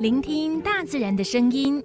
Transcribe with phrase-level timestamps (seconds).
[0.00, 1.84] 聆听大自然的声音，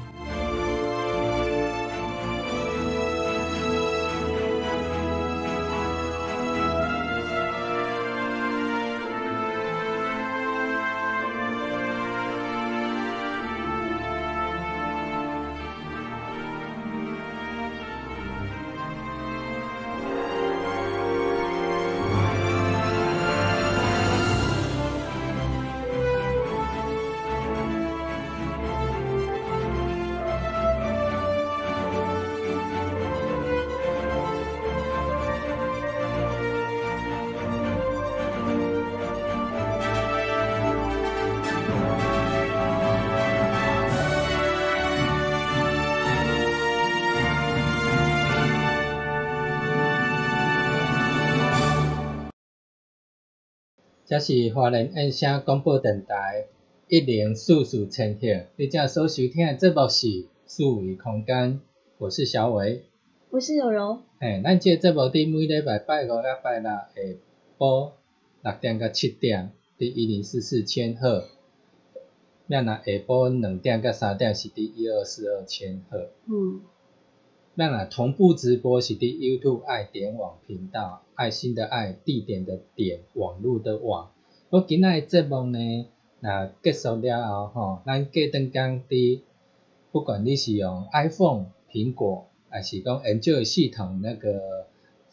[54.21, 56.45] 是华人音声广播电台
[56.87, 61.59] 一零四四千赫，你正所收听的节目是四维空间，
[61.97, 62.83] 我是小伟，
[63.31, 63.97] 我是柔柔。
[64.19, 66.87] 嘿，咱这个节目伫每礼拜拜五甲拜六下
[67.57, 67.91] 晡
[68.43, 71.25] 六点到七点，伫一零四四千赫。
[72.45, 76.11] 那若下晡两点到三点是伫一二四二千赫。
[76.27, 76.61] 嗯。
[77.53, 84.11] 那若同步直播是伫 YouTube 爱点网频道，爱心的爱，地点的点，网络的网。
[84.49, 85.87] 我今仔日节目呢，
[86.21, 89.21] 若结束了后吼，咱过阵间伫，
[89.91, 94.67] 不管你是用 iPhone、苹果，还是讲 Android 系统那个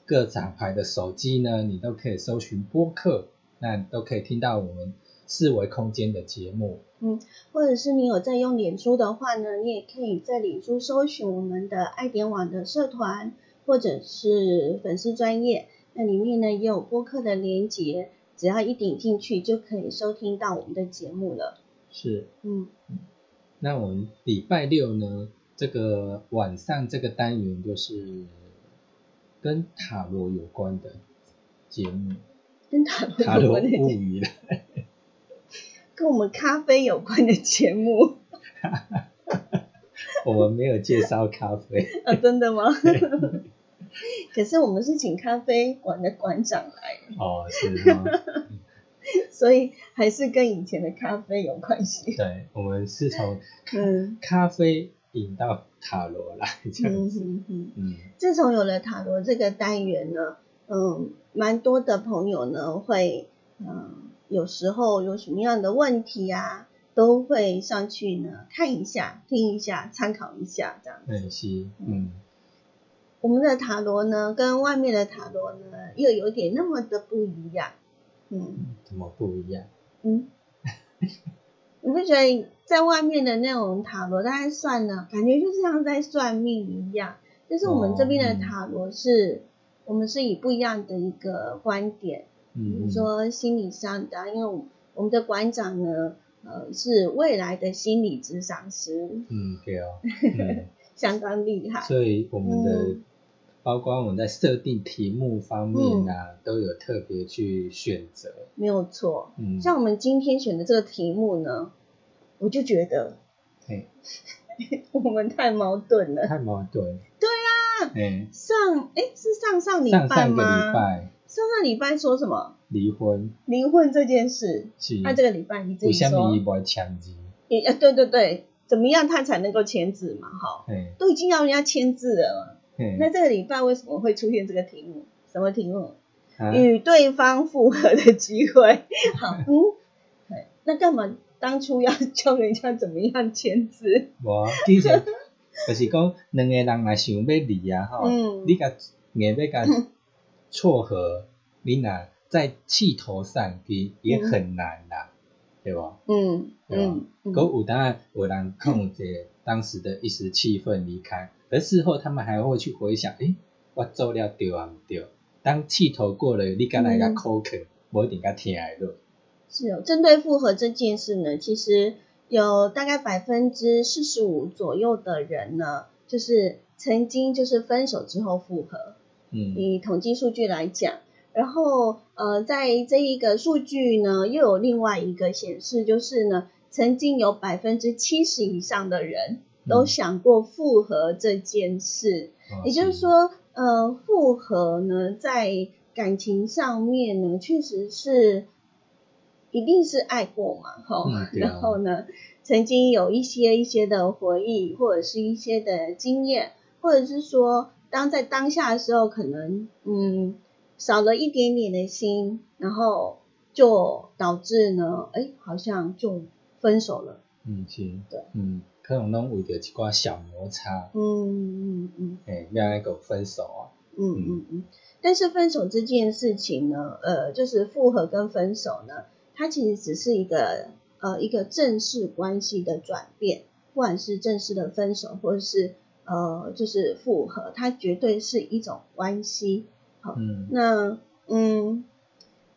[0.06, 3.26] 各厂牌的手机呢，你都可以搜寻播客，
[3.58, 4.94] 那都可以听到我们
[5.28, 6.80] 四维空间的节目。
[7.00, 7.20] 嗯，
[7.52, 13.34] 或者是你有在用脸书的话呢，你也可以在脸书搜寻我们的爱点网的社团，
[13.64, 21.60] 或者是粉丝专业，那里面呢也有播客的连接，只要一点进去就可以收听到我们的节目了。
[21.90, 22.66] 是，嗯，
[23.60, 28.24] 那我们礼拜六呢，这个晚上这个单元就是
[29.40, 30.96] 跟塔罗有关的
[31.68, 32.16] 节目，
[32.68, 34.28] 跟塔罗塔罗有关的物语了。
[35.98, 38.18] 跟我们咖啡有关的节目。
[40.24, 42.64] 我们没有介绍咖啡，啊，真的吗？
[44.34, 48.04] 可是我们是请咖啡馆的馆长来，哦，是吗？
[49.32, 52.14] 所以还是跟以前的咖啡有关系。
[52.14, 57.72] 对，我们是从咖嗯咖啡引到塔罗来这样嗯子，嗯嗯。
[57.76, 60.36] 嗯，自从有了塔罗这个单元呢，
[60.68, 63.28] 嗯，蛮多的朋友呢会，
[63.60, 71.12] 嗯，有时候有什么样的问题啊，都会上去呢看一下、听一下、参考一下这样子。
[71.12, 72.10] 很是，嗯，
[73.20, 77.70] 我们的塔罗呢，跟外面的塔罗呢，又有点那么的不一样。
[78.30, 79.64] 嗯怎么不一样？
[80.02, 80.28] 嗯，
[81.80, 87.16] 你不觉得在外面的那种塔罗，大概算呢，感觉就像在算命一样。
[87.48, 89.42] 但是我们这边的塔罗是，
[89.86, 92.26] 我们是以不一样的一个观点，
[92.58, 94.64] 比嗯，如说心理上的啊，因为我
[94.94, 100.66] 我们的馆长呢，呃，是未来的心理咨商师，嗯， 对哦， 嗯，
[100.96, 101.80] 相当厉害。
[101.86, 103.04] 所以我们的嗯
[103.62, 109.32] 包括我们在设定题目方面啊，都有特别去选择，没有错。
[109.38, 111.70] 嗯，像我们今天选的这个题目呢，
[112.38, 113.18] 我就觉得
[113.66, 113.88] 嘿，
[114.92, 116.26] 我们太矛盾了。
[116.26, 116.98] 太矛盾。
[117.20, 117.92] 对啊。
[117.94, 120.66] 哎，上哎是上上礼拜上上个吗？
[120.68, 122.56] 礼拜上个礼拜说什么？
[122.68, 124.68] 离婚，离婚这件事。
[124.78, 127.12] 是那、这个礼拜你自为什己说么伊，无签字？
[127.48, 130.28] 也呃对对对，怎么样他才能够签字嘛？
[130.28, 132.56] 哈，嘿，都已经要人家签字了
[132.98, 135.04] 那这个礼拜为什么会出现这个题目？
[135.30, 135.94] 什么题目？
[136.38, 138.84] 啊与对方复合的机会。
[139.20, 139.46] 好，嗯，
[140.28, 144.08] 对那干嘛当初要教人家怎么样签字？
[144.24, 144.88] 无，其实
[145.66, 148.72] 就是讲两个人若想要离啊吼， 嗯你甲
[149.14, 149.66] 硬要甲
[150.50, 151.26] 撮合，
[151.62, 151.90] 你若
[152.28, 155.10] 在气头上其也很难啦，
[155.62, 155.98] 对吧？
[156.06, 163.34] 嗯对吧嗯嗯可有当然有人控制当时的一时气愤离开，而事后他们还会去回想，诶，
[163.74, 165.06] 我做了对啊毋对？
[165.42, 167.56] 当气头过了，你敢来甲嗯口渴，
[167.90, 168.94] 无一定甲听会落。
[169.48, 171.94] 是哦，针对复合这件事呢，其实
[172.28, 178.96] 有大概百分之四十五左右的人呢，就是曾经就是分手之后复合，
[179.30, 179.54] 嗯。
[179.56, 180.94] 以统计数据来讲，
[181.32, 189.38] 然后呃，在这一个数据呢，又有另外一个显示，就是呢，曾经有百分之七十以上的人
[189.68, 189.86] 都嗯。
[189.86, 198.46] 想过复合这件事，哦也就是，说，呃，复合呢，在感情上面呢，确实是
[199.50, 201.14] 一定是爱过嘛，哈、嗯。
[201.14, 201.30] 啊。
[201.34, 202.06] 然后呢，
[202.42, 210.36] 曾经有一些一些的回忆，或者是一些的经验，或者是说，当在当下的时候，可能嗯
[210.76, 213.18] 少了一点点的心，然后
[213.52, 216.22] 就导致呢，哎，好像就
[216.60, 222.18] 分手了，嗯是，对，嗯，可能拢为着一寡小摩擦，嗯嗯嗯。
[222.26, 223.62] 诶，要那个分手啊，
[223.96, 224.64] 嗯嗯嗯，
[225.00, 229.04] 但是分手这件事情呢，呃，就是复合跟分手呢，
[229.34, 230.68] 它其实只是一个
[231.00, 233.42] 呃一个正式关系的转变，
[233.74, 235.74] 不管是正式的分手，或者是
[236.08, 239.66] 呃就是复合，它绝对是一种关系。
[240.16, 241.84] 嗯那嗯，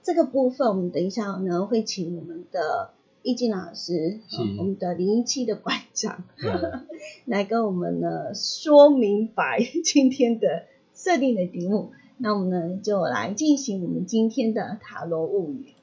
[0.02, 2.92] 这个部分我们等一下呢会请我们的
[3.24, 4.20] 易静老师，
[4.58, 6.86] 我们的零一七的馆长，嗯
[7.26, 10.64] 来跟我们呢说明白今天的
[10.94, 11.92] 设定的题目。
[12.18, 15.74] 那我们呢就来进行我们今天的塔罗物语。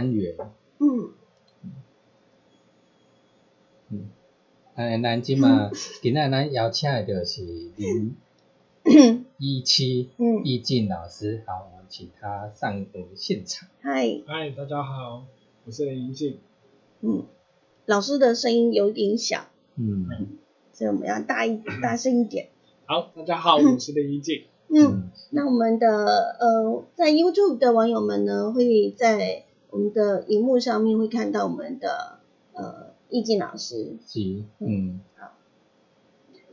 [0.00, 0.34] 单元，
[0.78, 1.10] 嗯，
[3.90, 4.08] 嗯，
[4.74, 7.42] 哎，咱即嘛 今仔咱邀请的就是
[7.76, 8.16] 林
[9.36, 10.42] 一七嗯。
[10.42, 13.68] 易静老师，好，我们请他上我们现场。
[13.82, 15.26] 嗨，嗨，大家好，
[15.66, 16.38] 我是林静。
[17.02, 17.26] 嗯，
[17.84, 20.08] 老师的声音有点小，嗯。
[20.72, 22.48] 所以我们要大一 大声一点。
[22.86, 24.44] 好，大家好，我是林静。
[24.68, 26.06] 嗯，那我们的
[26.38, 32.18] 呃，在 YouTube 的网友们呢，会在我们的荧幕上面会看到我们的
[32.52, 33.96] 呃易静老师。
[34.06, 35.32] 是，嗯，好。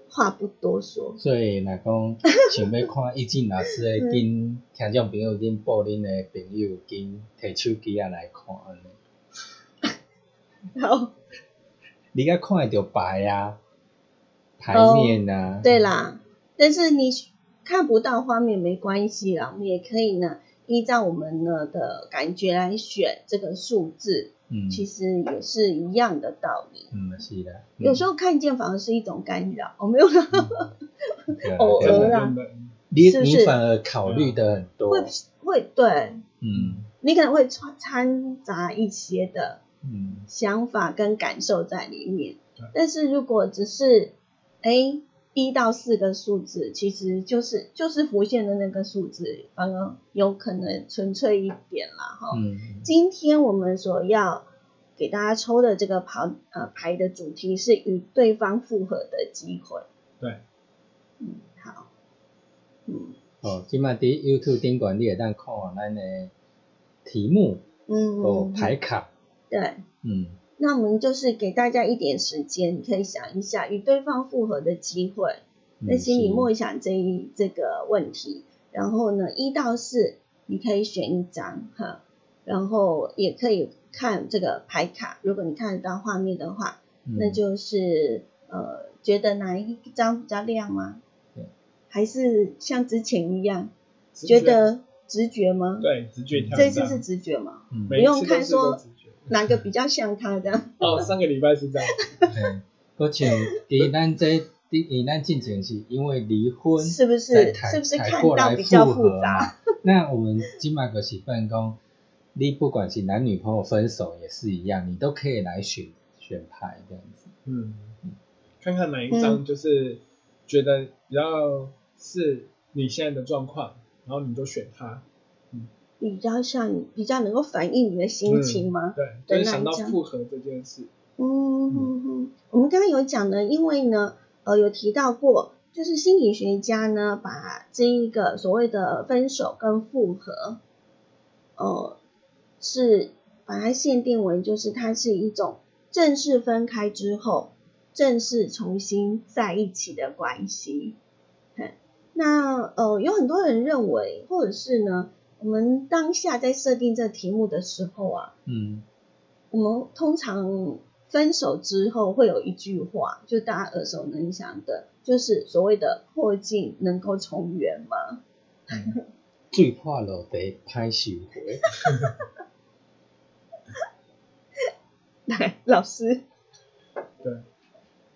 [0.10, 2.18] 话不多说，所以若讲
[2.52, 10.82] 想要看易静老师的，紧 听众朋友紧报恁的朋友紧摕手机啊来看安尼。
[10.82, 11.12] 好，
[12.14, 13.60] 你该看会着牌啊，
[14.58, 16.20] 牌面啊，对啦，
[16.58, 17.12] 但是你
[17.64, 26.88] 看不到画面没关系啦，我们也可以呢，依照我们呢的感觉来选这个数字，嗯，其实也是一样的道理。
[26.94, 30.06] 嗯是的，有时候看见反而是一种干扰，我没有
[31.58, 32.52] 偶尔啦真的
[32.90, 33.38] 你是不是？
[33.40, 35.04] 你反而考虑的很多，会
[35.44, 36.84] 会对嗯。
[37.00, 40.18] 你可能会掺掺杂一些的嗯。
[40.28, 42.66] 想法跟感受在里面对。
[42.74, 44.12] 但是如果只是
[44.62, 45.00] 哎
[45.46, 52.36] 一到四个数字，其实就是就是浮现的那个数字，反而有可能纯粹一点啦，哈。
[52.36, 54.48] 嗯，今天我们所要
[54.96, 59.82] 给大家抽的这个牌呃牌的主题是与对方复合的机会。
[60.20, 60.40] 对，
[61.20, 61.86] 嗯，好，
[62.88, 66.02] 嗯哦，今麦伫 YouTube 顶管你会当看咱的
[67.06, 69.08] 题目嗯哦嗯，牌卡，
[69.52, 69.76] 对。
[70.02, 70.26] 嗯
[70.58, 75.36] 那我们就是给大家一点时间，你可以想一下与对方复合的机会，
[75.80, 78.44] 嗯在心里默想这一这个问题。
[78.72, 82.04] 然后呢，一到四你可以选一张哈，
[82.44, 85.20] 然后也可以看这个牌卡。
[85.22, 91.02] 如果你看得到画面的话，嗯那就是呃，觉得哪一张比较亮吗
[91.36, 91.46] 对？
[91.88, 93.70] 还是像之前一样，
[94.14, 95.80] 直觉得直觉吗？
[95.82, 97.64] 对直觉跳这次是直觉吗？
[97.72, 98.80] 嗯不用看说
[99.30, 100.74] 哪个比较像他这样？
[100.78, 101.88] 哦，上个礼拜是这样，
[102.20, 102.62] 嘿，
[102.98, 103.30] 搁像
[103.68, 109.56] 伫咱这伫咱进前是因为离婚，是不是才才是不是看到过来比较复杂？
[109.84, 111.78] 那我们今麦个是办公，
[112.34, 115.88] 你不管是男女朋友分手也是一样，你都可以来选
[116.20, 117.28] 选牌这样子。
[117.46, 117.74] 嗯，
[118.62, 120.00] 看看哪一嗯张就是
[120.46, 125.02] 觉得比较是你现在的状况，然后你就选它。
[126.00, 128.94] 比较像你比较能够反映你的心情吗？
[128.96, 130.84] 对，的就是想到复合这件事。
[131.18, 140.58] 嗯嗯嗯，我们刚刚有讲呢，因为呢，呃，有提到过，就是心理学家呢，把这一个所谓的分手跟复合，
[141.56, 141.98] 呃，
[142.60, 143.10] 是
[143.46, 145.58] 把它限定为，就是它是一种
[145.90, 147.54] 正式分开之后，
[147.94, 150.94] 正式重新在一起的关系。
[151.56, 151.74] 嘿
[152.14, 155.10] 那呃，有很多人认为，或者是呢，
[155.40, 158.82] 我们当下在设定这个题目的时候啊，嗯
[159.50, 160.80] 我们通常
[161.10, 168.24] 分手之后会有一句话，就大家耳熟能详的，就是所谓的破镜能够重圆嘛。
[169.52, 171.62] 最怕落地歹收回。
[175.26, 176.22] 来，老师，
[177.24, 177.42] 对，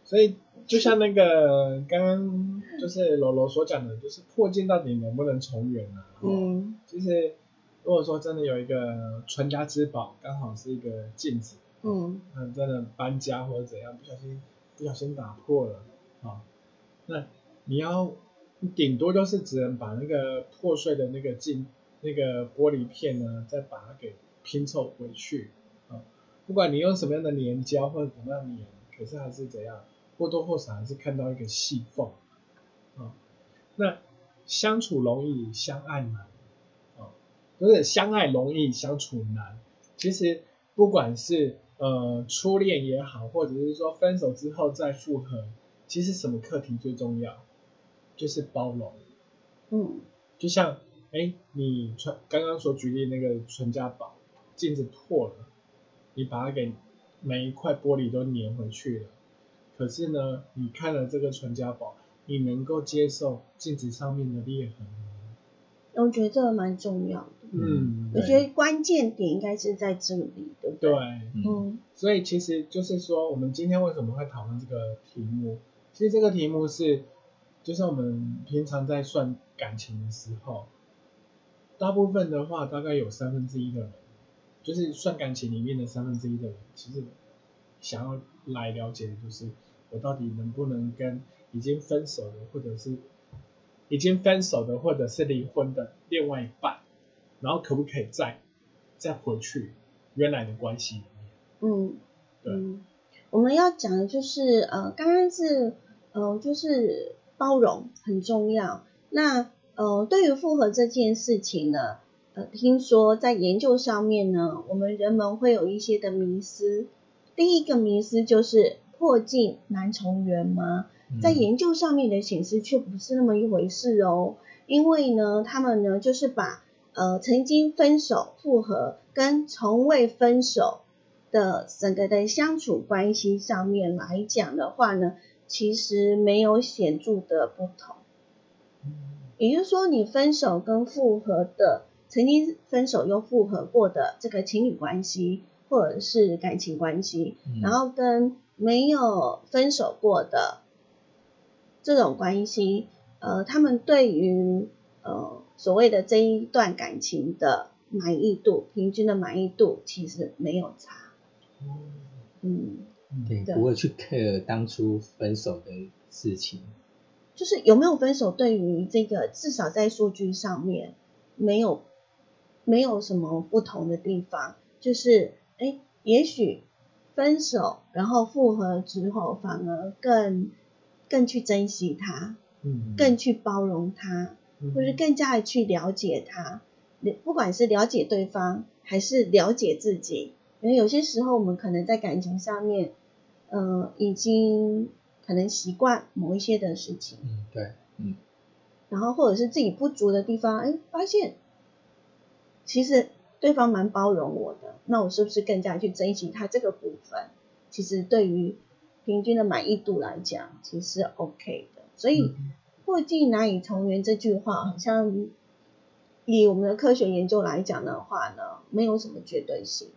[0.04, 6.08] 所以就像那个刚刚就是柔柔所讲的，就是破镜到底能不能重圆啊？
[6.22, 7.36] 哦，嗯就是
[7.84, 14.42] 如果说真的有一个传家之宝，刚好是一个镜子，嗯那真的搬家或者怎样，不小心
[14.78, 15.84] 不小心打破了
[16.22, 16.42] 啊，
[17.08, 17.26] 那
[17.66, 18.14] 你要
[18.60, 21.66] 你顶多就是只能把那个破碎的那个镜
[22.02, 25.52] 那个玻璃片呢，再把它给拼凑回去
[25.88, 26.02] 啊。
[26.48, 28.66] 不管你用什么样的粘胶或者怎么样粘，
[28.98, 29.84] 可是还是怎样，
[30.22, 32.12] 或多或少还是看到一个细缝
[32.96, 33.12] 啊。
[33.76, 33.98] 那
[34.46, 36.28] 相处容易，相爱难
[37.00, 37.10] 啊，
[37.60, 39.58] 就是相爱容易，相处难。
[39.98, 40.44] 其实
[40.76, 45.48] 不管是呃初恋也好，或者是说分手之后再复合，
[45.88, 47.44] 其实什么课题最重要？
[48.16, 48.94] 就是包容。
[49.72, 50.02] 嗯
[50.38, 50.78] 就像
[51.12, 54.18] 哎，你传刚刚所举例那个传家宝，
[54.56, 55.48] 镜子破了，
[56.14, 56.74] 你把它给
[57.22, 59.10] 每一块玻璃都粘回去了，
[59.82, 61.96] 可是呢，你看了这个传家宝，
[62.28, 64.94] 你能够接受镜子上面的裂痕吗？
[65.96, 67.30] 我觉得这个蛮重要的。
[67.52, 70.92] 嗯，我觉得关键点应该是在这里，对不对？
[70.92, 71.00] 对，
[71.34, 75.58] 嗯嗯所以其实就是说，我们今天为什么会讨论这个题目？
[75.94, 77.02] 其实这个题目是，
[77.64, 80.68] 就是我们平常在算感情的时候，
[81.80, 83.92] 大部分的话，大概有三分之一的人，
[84.62, 87.04] 就是算感情里面的三分之一的人，其实
[87.80, 89.50] 想要来了解的就是，
[89.92, 91.22] 我到底能不能跟
[91.52, 92.98] 已经分手的，或者是
[93.90, 96.80] 已经分手的，或者是离婚的另外一半，
[97.42, 98.40] 然后可不可以再
[98.98, 99.74] 再回去
[100.16, 101.32] 原来的关系里面？
[101.60, 101.96] 嗯
[102.44, 102.82] 对嗯，
[103.30, 105.74] 我们要讲的就是呃，刚刚是
[106.14, 108.84] 呃，就是包容很重要。
[109.10, 111.98] 那呃，对于复合这件事情呢，
[112.34, 116.88] 呃，听说在研究上面呢，我们人们会有一些的迷思。
[117.36, 120.86] 第一个迷思就是破镜难重圆吗？
[121.20, 124.36] 在研究上面的显示却不是那么一回事哦，
[124.68, 130.82] 因为呢，他们呢就是把呃曾经分手复合跟从未分手
[131.32, 135.16] 的整个的相处关系上面来讲的话呢，
[135.48, 137.96] 其实没有显著的不同。
[139.40, 150.60] 也就是说，你分手跟复合的，曾经分手又复合过的这个情侣关系或者是感情关系，嗯然后跟没有分手过的
[151.82, 152.88] 这种关系，
[153.18, 154.70] 呃，他们对于
[155.02, 160.96] 呃所谓的这一段感情的满意度，平均的满意度其实没有差。
[162.42, 162.86] 嗯，
[163.28, 166.62] 对，不会去 care 当初分手的事情。
[167.34, 170.94] 就是有没有分手，对于这个至少在数据上面
[171.36, 171.82] 没有
[172.64, 176.64] 没有什么不同的地方，就是哎，也许
[177.16, 180.52] 分手然后复合之后，反而更
[181.10, 184.74] 更去珍惜他，嗯，更去包容他，嗯。
[184.74, 186.62] 或是更加的去了解他，
[187.24, 192.92] 不管是了解对方还是了解自己，因为有些时候我们可能在感情上面，
[193.50, 194.90] 呃，已经
[195.26, 198.16] 可能习惯某一些的事情，嗯，对，嗯。
[198.90, 201.36] 然后或者是自己不足的地方，哎，发现
[202.66, 203.08] 其实
[203.42, 207.26] 对方蛮包容我的，那我是不是更加去珍惜他这个部分？
[207.70, 208.56] 其实对于
[209.04, 211.82] 平均的满意度来讲，其实是 OK 的。
[211.98, 212.54] 所以嗯
[212.86, 215.28] “破镜难以重圆”这句话，好像
[216.26, 219.90] 以我们的科学研究来讲的话呢，没有什么绝对性。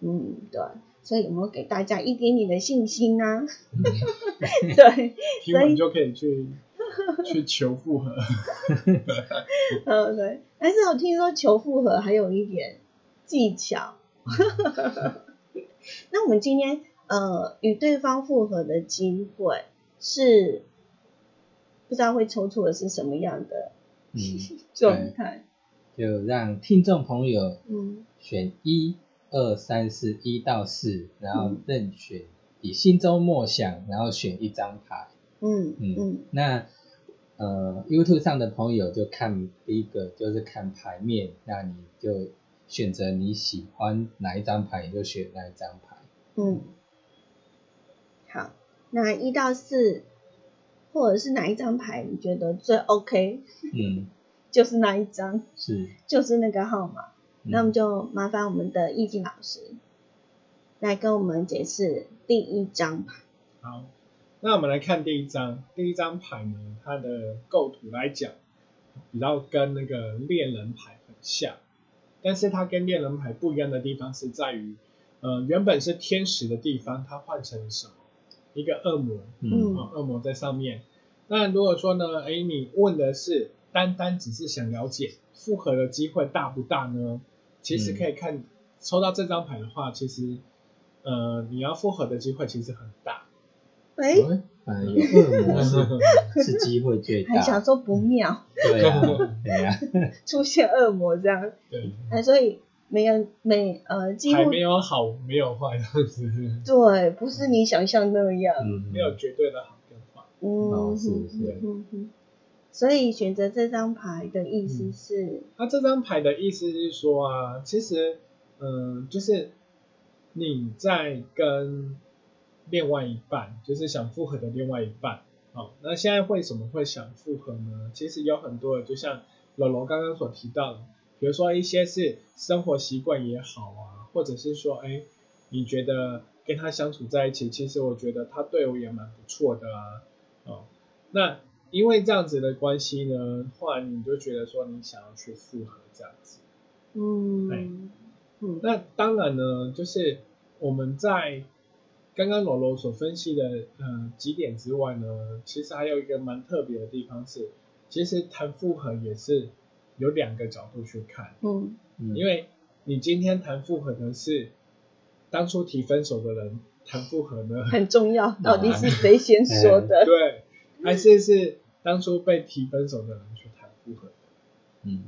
[0.00, 0.62] 嗯，对。
[1.02, 3.42] 所以有没有给大家一点点的信心呢、
[4.74, 6.46] 对， 听完就可以去
[7.24, 8.14] 去求复合。
[9.86, 10.42] 嗯， 对。
[10.58, 12.80] 但是我听说求复合还有一点
[13.26, 13.94] 技巧。
[16.10, 19.64] 那我们今天呃与对方复合的机会
[20.00, 20.62] 是
[21.88, 23.72] 不知道会抽出的是什么样的
[24.12, 25.44] 嗯，状态？
[25.96, 28.96] 就让听众朋友嗯选一、
[29.30, 32.22] 二、三、四，一到四，然后嗯任选，
[32.62, 35.08] 以心中默想，然后选一张牌。
[35.40, 36.66] 嗯嗯嗯那
[37.36, 42.28] 呃，YouTube 上的朋友就看第一个就是看牌面，那你就
[42.68, 45.96] 选择你喜欢哪一张牌，你就选哪一张牌。
[46.36, 46.60] 嗯。
[48.28, 48.52] 好，
[48.90, 50.02] 那一到四，
[50.92, 53.40] 或者是哪一张牌你觉得最 OK，
[53.72, 54.06] 嗯，
[54.50, 55.88] 就是那一张，是。
[56.06, 57.02] 就是那个号码。
[57.02, 57.10] 嗯
[57.46, 59.60] 那我们就麻烦我们的易静老师
[60.80, 63.16] 来跟我们解释第一张牌。
[63.60, 63.84] 好，
[64.46, 68.32] 那我们来看第一张，第一张牌呢，它的构图来讲，
[69.10, 71.54] 比较跟那个恋人牌很像，
[72.20, 74.76] 但是它跟恋人牌不一样的地方是在于，
[75.20, 77.94] 呃，原本是天使的地方，它换成了什么？
[78.52, 80.82] 一个恶魔，嗯啊，恶魔在上面。
[81.26, 87.22] 那如果说呢，哎，你问的是单单只是想了解复合的机会大不大呢？
[87.62, 88.44] 其实可以看、
[88.78, 90.36] 抽到这张牌的话，其实
[91.02, 93.22] 呃，你要复合的机会其实很大。
[93.96, 94.14] 哎、
[94.64, 97.34] 哎，有 恶魔是是机会最大。
[97.34, 99.00] 还想说不妙，对啊，
[99.44, 99.74] 对啊，
[100.26, 106.30] 出现恶魔这样，对，哎，所以每个每呃几乎还没有好，没有坏，这样子，
[106.64, 110.22] 对，不是你想象那样，嗯，没有绝对的好跟坏。
[110.40, 111.58] 嗯，哦是嗯是。
[111.62, 112.10] 嗯嗯
[112.72, 118.16] 所以选择这张牌的意思是，那这张牌的意思是说啊，其实，
[118.58, 119.52] 嗯、就是
[120.32, 121.94] 你在跟
[122.70, 125.20] 另外一半，就是想复合的另外一半，
[125.52, 127.90] 哦，那现在为什么会想复合呢？
[127.94, 129.22] 其实有很多的，就像
[129.56, 130.80] 柔柔刚刚所提到的，
[131.18, 135.02] 比如说一些是生活习惯也好啊，或者是说，哎，
[135.50, 140.02] 你觉得跟他相处在一起，其实我觉得他对我也蛮不错的啊，
[140.44, 140.64] 哦，
[141.10, 141.38] 那
[141.70, 146.40] 因为这样子的关系呢，后来你就觉得说你想要去复合这样子。
[146.94, 147.68] 嗯哎
[148.40, 150.18] 嗯那当然呢，就是
[150.60, 151.42] 我们在
[152.14, 153.42] 刚刚罗罗所分析的
[153.78, 157.50] 呃几点之外呢，其实还有一个蛮特别的地方是，
[157.88, 159.48] 其实谈复合也是
[159.98, 161.76] 有两个角度去看，嗯。
[161.98, 162.16] 嗯。
[162.16, 162.48] 因为
[162.84, 164.52] 你今天谈复合的是
[165.30, 170.04] 当初提分手的人谈复合呢，很重要， 到底是谁先说的？
[170.06, 170.44] 对，
[170.84, 174.14] 还是是当初被提分手的人去谈复合的，
[174.84, 175.02] 嗯。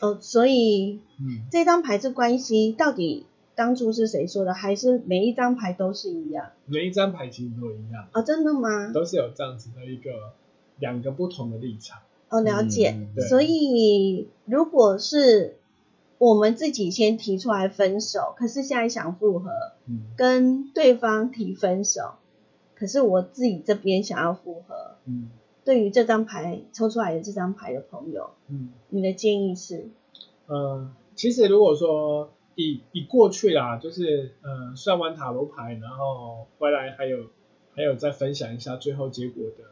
[0.00, 6.50] 哦，所以嗯，这张牌是关系到底当初是谁说的，还是每一张牌都是一样？
[6.66, 8.92] 每一张牌其实都一样，哦，真的吗？
[8.92, 10.10] 都是有这样子的一个
[10.78, 12.00] 两个不同的立场。
[12.28, 12.96] 哦，了解。
[13.16, 15.56] 嗯所以如果是
[16.18, 19.50] 我们自己先提出来分手，可是现在想复合，
[19.86, 22.14] 嗯，跟对方提分手，
[22.74, 25.30] 可是我自己这边想要复合，嗯
[25.64, 29.86] 对于这张牌抽出来的这张牌的朋友，嗯，你的建议是？
[30.46, 37.26] 呃，其实如果说以以过去啦，就是呃算完塔罗牌，然后回来还有
[37.74, 39.64] 还有再分享一下最后结果的。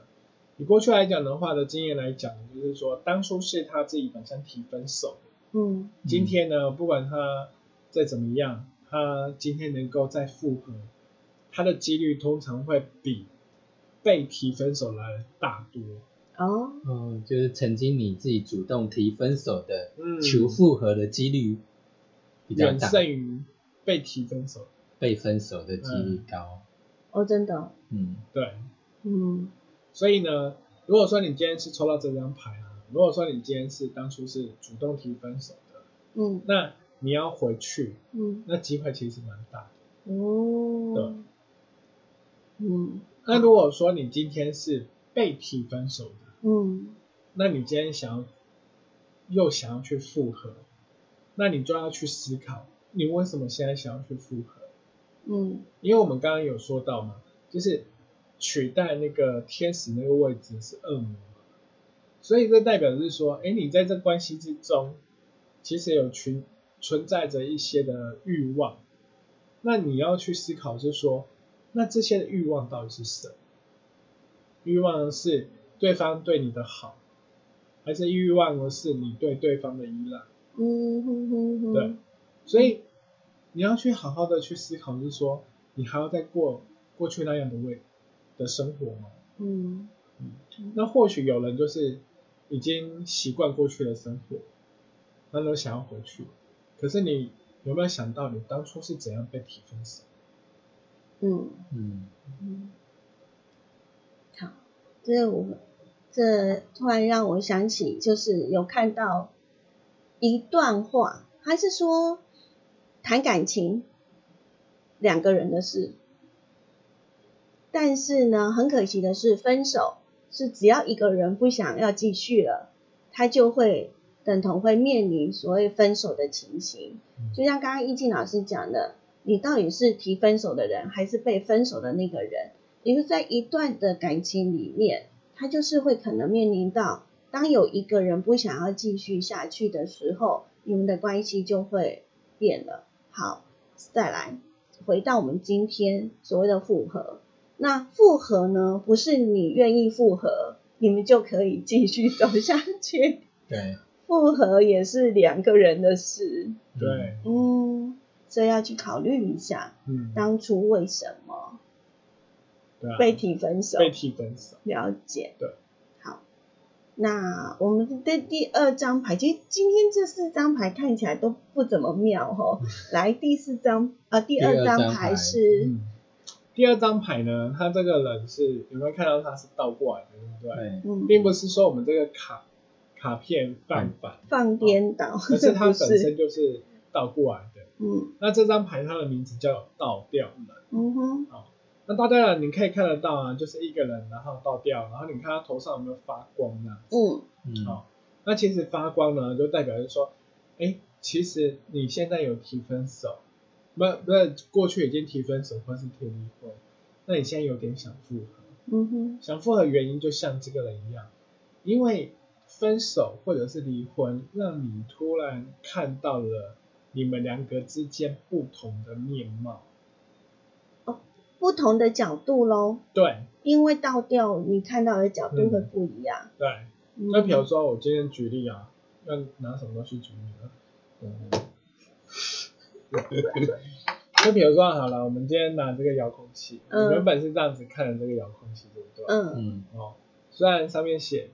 [0.59, 5.17] 以过去来讲的话的经验来讲，就是说当初是他自己本身提分手，
[5.53, 7.49] 嗯今天呢，不管他
[7.91, 10.75] 再怎么样，他今天能够再复合，
[11.51, 13.27] 他的几率通常会比
[14.03, 15.83] 被提分手来的大多。
[16.37, 21.59] 哦，嗯，就是曾经你自己主动提分手的，嗯求复合的几率
[22.53, 23.43] 比较远大，胜于
[23.85, 24.67] 被提分手。
[24.99, 26.63] 被分手的几率高。
[27.11, 28.17] 哦，真的哦，嗯。
[28.33, 28.55] 对，
[29.03, 29.51] 嗯，
[29.93, 30.55] 所以呢，
[30.87, 35.83] 如果说你今天是抽到这张牌啊，如果说你今天是当初是主动提分手的，
[36.15, 36.41] 嗯。
[36.47, 38.45] 那你要回去，嗯。
[38.47, 39.71] 那机会其实蛮大
[40.07, 40.15] 的。
[40.15, 42.69] 哦，对。
[42.69, 43.01] 嗯。
[43.27, 46.95] 那如果说你今天是被提分手的，嗯。
[47.35, 48.25] 那你今天想要
[49.29, 50.55] 又想要去复合，
[51.35, 54.63] 那你就要去思考，你为什么现在想要去复合？
[55.25, 57.85] 嗯因为我们刚刚有说到嘛，就是
[58.39, 61.17] 取代那个天使那个位置是恶魔嘛，
[62.21, 64.97] 所以这代表是说，哎，你在这关系之中，
[65.63, 66.45] 其实有存
[66.81, 68.81] 存在着一些的欲望，
[69.61, 71.29] 那你要去思考是说，
[71.71, 73.35] 那这些的欲望到底是什么？
[74.65, 76.99] 欲望是对方对你的好，
[77.85, 80.23] 还是欲望是你对对方的依赖？
[80.57, 81.97] 嗯哼哼哼，对，
[82.45, 82.83] 所以
[83.53, 86.63] 你要去好好的去思考，就是说你还要再过
[86.97, 87.83] 过去那样的位
[88.37, 89.11] 的生活吗？
[89.39, 89.89] 嗯
[90.75, 91.99] 那或许有人就是
[92.49, 94.37] 已经习惯过去的生活，
[95.33, 96.27] 那都想要回去，
[96.79, 97.33] 可是你
[97.65, 100.05] 有没有想到你当初是怎样被提分手？
[101.21, 102.07] 嗯嗯
[102.41, 102.71] 嗯，
[104.39, 104.51] 好，
[105.03, 105.47] 这我
[106.13, 109.32] 这突然让我想起，就是有看到
[110.25, 112.21] 一段话，还是说
[113.03, 113.83] 谈感情
[115.01, 115.95] 两个人的事，
[117.73, 119.97] 但是呢，很可惜的是，分手
[120.31, 122.71] 是只要一个人不想要继续了，
[123.11, 123.91] 他就会
[124.23, 127.01] 等同会面临所谓分手的情形。
[127.35, 132.53] 就像刚刚易静老师讲的，你到底是提分手的人，还是被分手的那个人？
[132.85, 142.05] 也就在一段的感情里面，他就是会可能面临到，当有一个人不想要继续下去的时候，你们的关系就会
[142.39, 142.85] 变了。
[143.11, 143.43] 好，
[143.75, 144.37] 再来
[144.85, 147.21] 回到我们今天所谓的复合，
[147.57, 153.23] 那复合呢，不是你愿意复合，你们就可以继续走下去。
[153.49, 161.59] 对，复合也是两个人的事，对，嗯，所以要去考虑一下，嗯，当初为什么
[162.99, 163.79] 被提分手。
[163.79, 165.33] 被提分手，了解。
[165.39, 165.49] 对。
[166.97, 172.61] 好，那我们的第二张牌，其实今天这四张牌看起来都不怎么妙哦、
[172.93, 175.81] 来，第四张啊、第二张牌牌是嗯。
[176.55, 180.83] 第二张牌呢，他这个人是有没有看到他是倒过来的，对不对？
[180.85, 182.45] 嗯并不是说我们这个卡
[182.99, 187.63] 卡片放反，放颠倒，可是他 本身就是倒过来的。
[187.79, 190.47] 嗯那这张牌它的名字叫倒吊人。
[190.71, 191.27] 嗯哼
[191.87, 197.23] 那倒吊人你可以看得到啊，就是一个人然后倒吊，然后你看他头上有没有发光呢、嗯。
[197.47, 197.65] 嗯。
[197.65, 197.89] 好
[198.25, 200.13] 那其实发光呢，就代表是说，
[200.59, 203.19] 哎，其实你现在有提分手，
[203.75, 206.53] 不不是过去已经提分手或是提离婚，
[207.07, 209.19] 那你现在有点想复合，嗯哼。
[209.21, 211.09] 想复合原因就像这个人一样，
[211.65, 212.15] 因为
[212.47, 216.57] 分手或者是离婚，让你突然看到了
[216.93, 219.65] 你们两个之间不同的面貌。
[221.43, 223.25] 不同的角度喽，对。
[223.43, 225.51] 因为倒吊你看到的角度嗯。
[225.51, 226.31] 会不一样。
[226.39, 226.49] 对，
[226.95, 228.71] 那比如说我今天举例啊，
[229.07, 230.49] 要拿什么东西举例呢？
[231.01, 231.29] 嗯，
[234.25, 236.93] 就比如说好了，我们今天拿这个遥控器，嗯。
[236.93, 239.05] 原本是这样子看的这个遥控器，对不对？
[239.09, 239.35] 嗯。
[239.37, 239.65] 嗯。
[239.77, 239.95] 哦，
[240.31, 241.31] 虽然上面写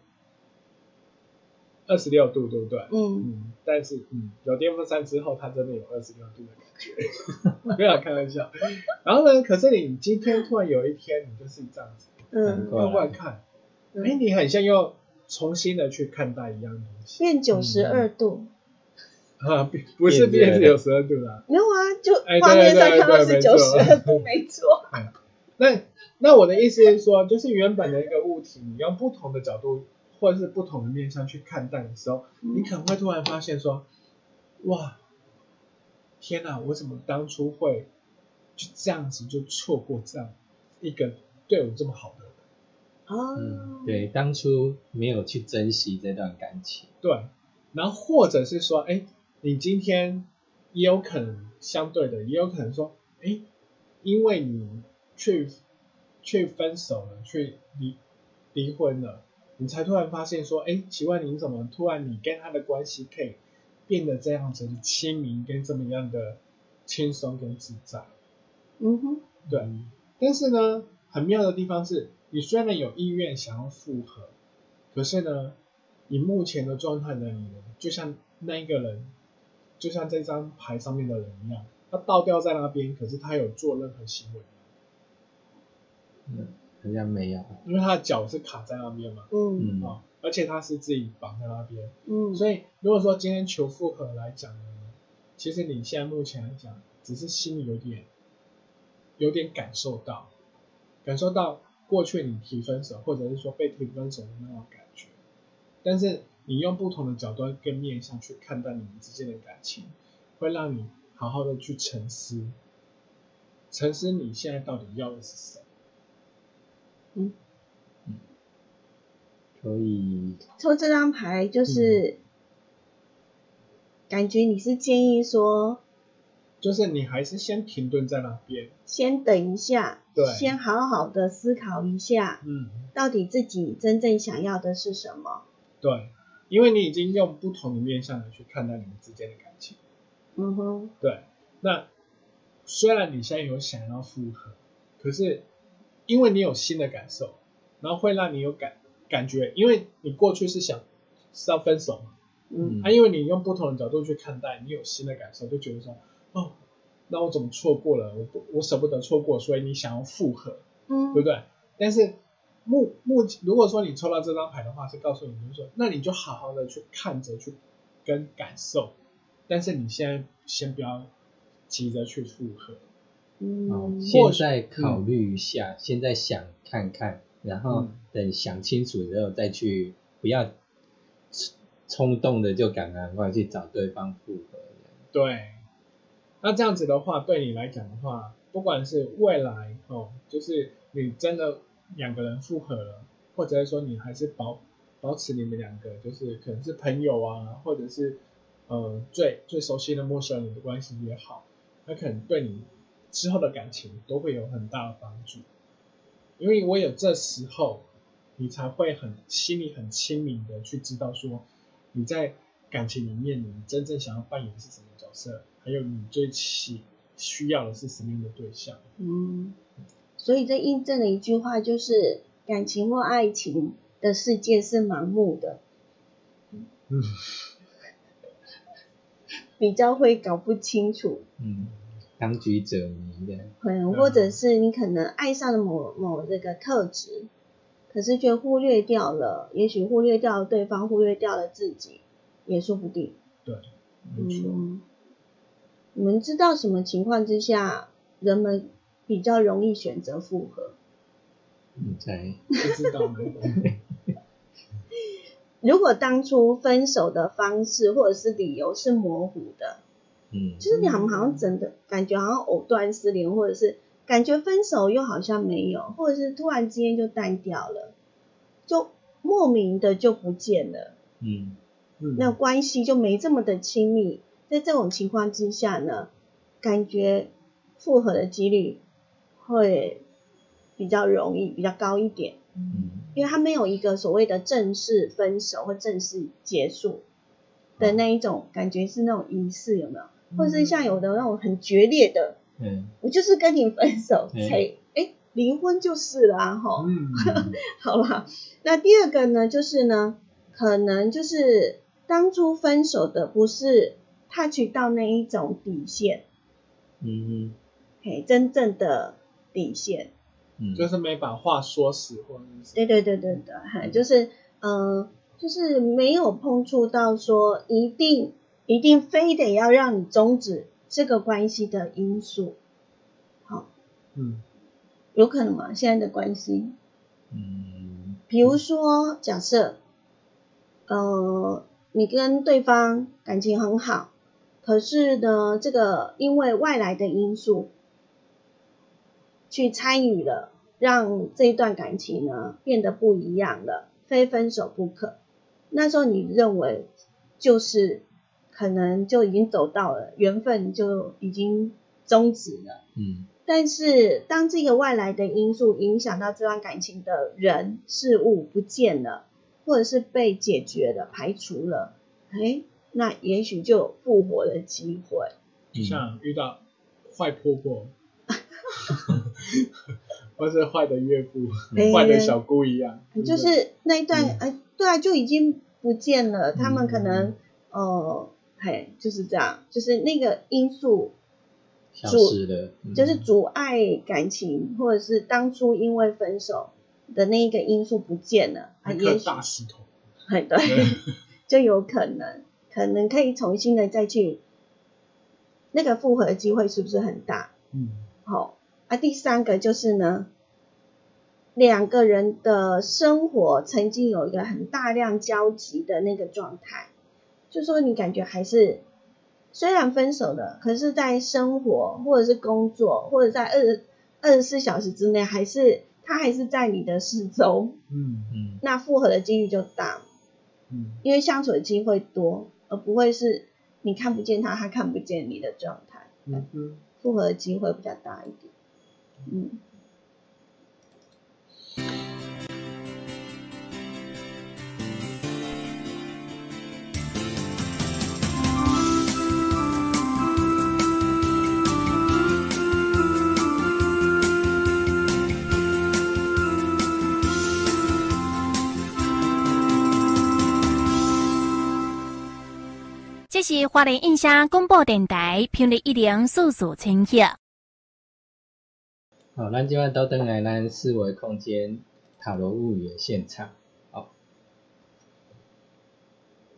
[1.87, 2.79] 二十六度，对不对？
[2.91, 3.17] 嗯。
[3.19, 6.53] 嗯，但是嗯，有电风扇之后，它真的有二十六度的
[7.77, 8.51] 不要开玩笑。
[9.05, 13.43] 然后呢，可是你今天突然有一天，你就是这样子嗯，倒过来看，
[13.95, 14.95] 嗯哎，你很像又
[15.29, 18.47] 重新的去看待一样东西变九十二度。
[19.39, 21.45] 啊，不不是变对变只有十二度啦。
[21.49, 24.85] 没有啊，就哎画面上看到是九十二度， 没错。
[25.57, 25.81] 那
[26.19, 29.87] 那我的意思是说，就是原本的一个物体，你用不同的角度
[30.21, 33.85] 或者是不同的面向去看待的时候，你可能会突然发现说，
[34.65, 34.99] 哇，
[36.21, 37.87] 天哪，我怎么当初会
[38.57, 40.35] 就这样子就错过这样
[40.81, 41.13] 一个
[41.47, 42.35] 对我这么好的人？
[43.05, 47.25] 啊嗯，，对，当初没有去珍惜这段感情，对，
[47.73, 49.07] 然后或者是说，哎，
[49.41, 50.27] 你今天
[50.73, 53.41] 也有可能相对的，也有可能说，哎，
[54.03, 54.83] 因为你
[55.17, 55.49] 去
[56.23, 57.97] 去分手了，去离
[58.53, 59.23] 离婚了，
[59.57, 63.37] 你才突然发现说，哎，奇怪，你怎么突然你跟他的关系可以
[63.89, 66.37] 变得这样子的亲民，跟这么样的
[66.87, 68.05] 轻松跟自在？
[68.79, 69.21] 嗯哼，
[69.51, 69.69] 对，
[70.21, 74.29] 但是呢，很妙的地方是，你虽然有意愿想要复合，
[74.95, 75.55] 可是呢，
[76.09, 79.07] 以目前的状态的你呢，就像那一个人，
[79.79, 84.47] 就像这张牌上面的人一样，他倒吊在那边，可是他有做任何行为吗？
[86.31, 86.49] 嗯
[86.81, 87.45] 好像没有。
[87.67, 94.65] 因为他的脚是卡在那边嘛，嗯嗯哦，而且他是自己绑在那边，嗯，所以如果说今天求复合来讲呢，
[95.37, 98.07] 其实你现在目前来讲，只是心里有点
[99.17, 100.29] 有点感受到，
[101.05, 105.09] 感受到过去你提分手，或者是说被提分手的那种感觉，
[105.85, 109.85] 但是你用不同的角度跟面向去看待你们之间的感情，
[110.39, 112.45] 会让你好好的去沉思，
[113.71, 115.61] 沉思你现在到底要的是什
[117.15, 117.31] 么。
[119.63, 122.19] 所以抽这张牌就是，
[124.09, 125.81] 感觉你是建议说，
[126.61, 130.25] 就是你还是先停顿在那边，先等一下，对。
[130.27, 135.43] 先好好的思考一下，嗯，到底自己真正想要的是什么。
[135.81, 136.11] 对，
[136.49, 139.77] 因为你已经用不同的面向来去看待你们之间的感情。
[140.37, 141.25] 嗯哼，对，
[141.61, 141.87] 那
[142.65, 144.53] 虽然你现在有想要复合，
[145.01, 145.43] 可是
[146.07, 147.35] 因为你有新的感受，
[147.81, 148.77] 然后会让你有感
[149.09, 150.81] 感觉，因为你过去是想
[151.33, 152.15] 是要分手嘛，
[152.51, 152.81] 嗯。
[152.83, 155.97] 啊，因为你用不同的角度去看待，你有新的感受，就觉得说，
[156.33, 156.53] 哦，
[157.09, 158.15] 那我怎么错过了？
[158.15, 161.13] 我不，我舍不得错过，所以你想要复合，嗯。
[161.15, 161.43] 对不对？
[161.79, 162.15] 但是
[162.65, 167.55] 目目如果说你抽到这张牌的话，是告诉你，就是说，那你就好好的去看着去
[168.05, 168.91] 跟感受，
[169.47, 171.07] 但是你现在先不要
[171.67, 177.95] 急着去复合，哦，嗯，现在考虑一下，现在想看看，然后嗯。
[178.11, 180.45] 等想清楚之后再去，不要
[181.31, 181.55] 冲
[181.87, 184.59] 冲动的就赶赶快去找对方复合。
[185.13, 185.53] 对，
[186.41, 191.59] 那这样子的话，对你来讲的话，不管是未来哦，就是你真的
[191.97, 193.05] 两个人复合了，
[193.37, 194.61] 或者是说你还是保
[195.03, 198.19] 保持你们两个就是可能是朋友啊，或者是
[198.69, 201.45] 呃最最熟悉的陌生人的关系也好，
[201.85, 202.65] 那可能对你
[203.13, 205.41] 之后的感情都会有很大的帮助，
[206.39, 207.83] 因为我有这时候，
[208.37, 211.45] 你才会很心里很清明的去知道说
[211.93, 212.35] 你在
[212.71, 216.81] 感情里面你真正想要扮演的是什么角色，还有你最需
[217.17, 218.79] 需要的是什么样的对象。
[218.99, 219.55] 嗯，
[220.17, 225.59] 所以这印证了一句话，就是感情或爱情的世界是盲目的，
[226.89, 227.03] 嗯，
[229.59, 231.67] 比较会搞不清楚，嗯，
[232.19, 233.45] 当局者迷的。
[233.61, 237.27] 可能或者是你可能爱上了某某这个特质，
[237.93, 242.01] 可是却忽略掉了，也许忽略掉了对方，忽略掉了自己，
[242.47, 243.15] 也说不定。
[243.45, 243.55] 对，
[244.17, 244.51] 没错。
[244.51, 244.83] 嗯，
[245.95, 247.89] 你们知道什么情况之下
[248.21, 248.69] 人们
[249.07, 250.73] 比较容易选择复合？
[251.75, 253.19] 你猜不知道吗？
[255.61, 259.79] 如果当初分手的方式或者是理由是模糊的，
[260.31, 267.93] 嗯就是你好像好像真的感觉好像藕断丝连，或者是感觉分手又好像没有，或者是突然之间就淡掉了，
[268.67, 268.89] 就
[269.23, 271.57] 莫名的就不见了，嗯
[272.01, 274.21] 嗯，那关系就没这么的亲密。
[274.49, 276.09] 在这种情况之下呢，
[276.61, 277.29] 感觉
[277.77, 278.79] 复合的几率
[279.41, 280.01] 会
[280.77, 282.35] 比较容易，比较高一点。
[282.55, 287.01] 嗯因为他没有一个所谓的正式分手或正式结束
[287.79, 290.05] 的那一种感觉，是那种仪式有没有？
[290.37, 296.85] 或者是像有的那种很决裂的，嗯我就是跟你分手嗯才哎离婚就是了啊哈。
[296.87, 297.09] 嗯，
[297.81, 298.27] 好啦，
[298.63, 300.17] 那第二个呢，就是呢，
[300.53, 303.97] 可能就是当初分手的不是
[304.31, 306.25] touch 到那一种底线，
[307.01, 307.53] 嗯
[308.03, 309.15] 嘿，真正的
[309.53, 310.11] 底线。
[310.61, 314.25] 嗯，就是没把话说死，或者是对对对对对，哈，就是
[314.61, 314.71] 嗯、
[315.03, 318.33] 呃就是没有碰触到说一定
[318.69, 322.55] 一定非得要让你终止这个关系的因素，
[323.45, 323.67] 好，
[324.15, 324.43] 嗯
[325.15, 325.73] 有可能吗？
[325.73, 326.71] 现在的关系，
[327.33, 329.77] 嗯比如说假设，
[330.87, 334.11] 呃，你跟对方感情很好，
[334.63, 337.71] 可是呢，这个因为外来的因素
[339.49, 345.15] 去参与了，让这一段感情呢变得不一样了，非分手不可。
[345.71, 346.87] 那时候你认为
[347.39, 348.03] 就是
[348.59, 351.71] 可能就已经走到了缘分就已经
[352.05, 352.83] 终止了。
[352.97, 359.27] 嗯但是当这个外来的因素影响到这段感情的人事物不见了，
[359.65, 361.95] 或者是被解决了、排除了，
[362.31, 365.29] 哎，那也许就有复活的机会。
[365.73, 366.59] 就像遇到
[367.17, 367.87] 坏婆婆，
[370.37, 376.53] 或是坏的岳父、哎坏的小姑一样，就是那一段，嗯哎、对啊，就已经不见了。
[376.53, 377.35] 他们可能
[377.71, 381.13] 嗯，呃，嘿，就是这样，就是那个因素
[381.93, 386.71] 消阻失了，嗯就是阻碍感情，或者是当初因为分手
[387.15, 389.79] 的那一个因素不见了，啊，那颗也许大石头，
[390.29, 390.59] 哎对，
[391.49, 392.43] 就有可能，
[392.73, 394.41] 可能可以重新的再去，
[395.73, 397.53] 那个复合的机会是不是很大？
[397.73, 397.89] 嗯，
[398.25, 400.27] 好、啊，第三个就是呢，
[401.55, 406.89] 两个人的生活曾经有一个很大量交集的那个状态，
[407.51, 408.81] 就说你感觉还是
[409.53, 413.81] 虽然分手了，可是在生活或者是工作或者在二
[414.21, 418.59] 二十四小时之内，还是他还是在你的四周，嗯嗯。
[418.63, 420.03] 那复合的几率就大，
[420.71, 420.93] 嗯。
[421.03, 423.47] 因为相处的机会多，而不会是
[423.83, 426.47] 你看不见他，他看不见你的状态，嗯。
[426.53, 428.53] 嗯，复合的机会比较大一点，
[429.33, 429.51] 嗯。
[453.39, 457.19] 这是华联印象广播电台频率一零四四千赫。
[459.37, 461.79] 好，咱今晚都登来咱四维空间
[462.19, 463.51] 塔罗物语的现场，
[463.93, 464.13] 好，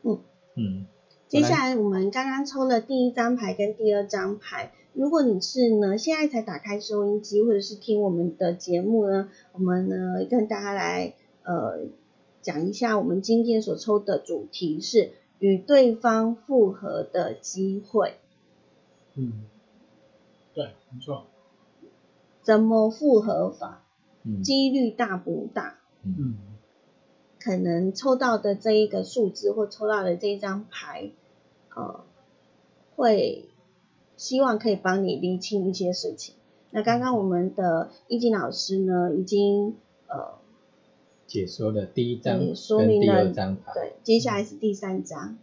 [0.04, 0.20] 嗯
[0.56, 0.86] 嗯，
[1.28, 4.72] 接下来我们刚刚抽了第一张牌跟第二张牌。
[4.94, 11.12] 如果你是呢现在才打开收音机或者是听我们的节目呢，我们呢跟大家来
[11.42, 11.88] 呃
[12.40, 15.10] 讲一下我们今天所抽的主题是
[15.40, 18.14] 与对方复合的机会，
[19.14, 19.44] 嗯，
[20.54, 21.26] 对，没错，
[22.42, 23.82] 怎么复合法，
[24.22, 25.78] 嗯几率大不大？
[26.04, 26.36] 嗯
[27.42, 31.10] 可能抽到的这一个数字或抽到的这一张牌，
[31.74, 32.04] 呃，
[32.94, 33.48] 会
[34.18, 36.34] 希望可以帮你厘清一些事情。
[36.70, 39.76] 那刚刚我们的易经老师呢，已经
[40.06, 40.34] 呃
[41.30, 45.38] 解说的第一张说跟第明了二张牌，对，接下来是第三张，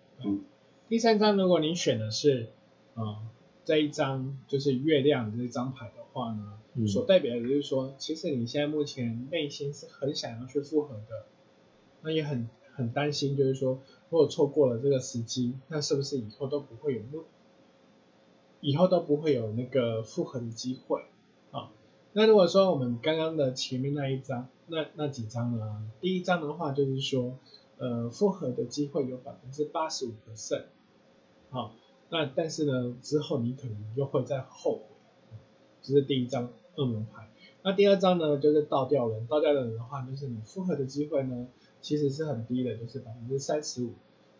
[0.89, 2.49] 第三张，如果你选的是，
[2.95, 3.19] 呃，
[3.63, 6.85] 这一张就是月亮这张牌的话呢，嗯。
[6.85, 11.25] 所代表的就是说，其实你现在目前内心是很想要去复合的，
[12.01, 17.23] 那也很很担心，就是说，如果错过了这个时机，那是不是以后都不会有那，
[18.59, 20.99] 以后都不会有那个复合的机会？
[20.99, 21.16] 啊？
[22.17, 25.83] 那如果说我们刚刚的前面那一张，那那几张呢？
[26.01, 27.37] 第一张的话就是说，
[27.77, 30.63] 呃，复合的机会有百分之八十五的胜
[31.51, 31.75] 好，
[32.09, 35.37] 那但是呢，之后你可能又会再后悔，
[35.83, 37.29] 这是第一张恶魔牌。
[37.61, 41.45] 那第二张呢，就是倒吊人，倒吊人的话，就是你复合的机会呢，
[41.81, 43.93] 其实是很低的，就是百分之三十五。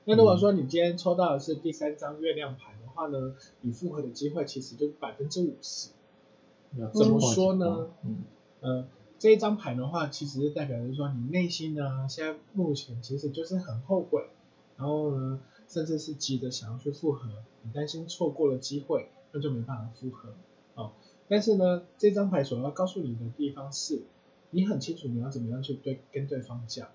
[0.05, 5.91] 那如果说你今天抽到的是第三张月亮牌的话呢，你复合的机会其实就是百分之五十。
[6.79, 7.89] 要怎么说呢？
[8.03, 8.23] 嗯
[8.59, 8.87] 呃，
[9.19, 14.27] 这一张牌的话，其实是代表着说你内心呢，现在目前其实就是很后悔，
[14.77, 17.29] 然后呢，甚至是急着想要去复合，
[17.63, 20.29] 你担心错过了机会，那就没办法复合
[20.75, 20.91] 哦。
[21.27, 24.03] 但是呢，这张牌所要告诉你的地方是，
[24.49, 26.87] 你很清楚你要怎么样去对跟对方讲，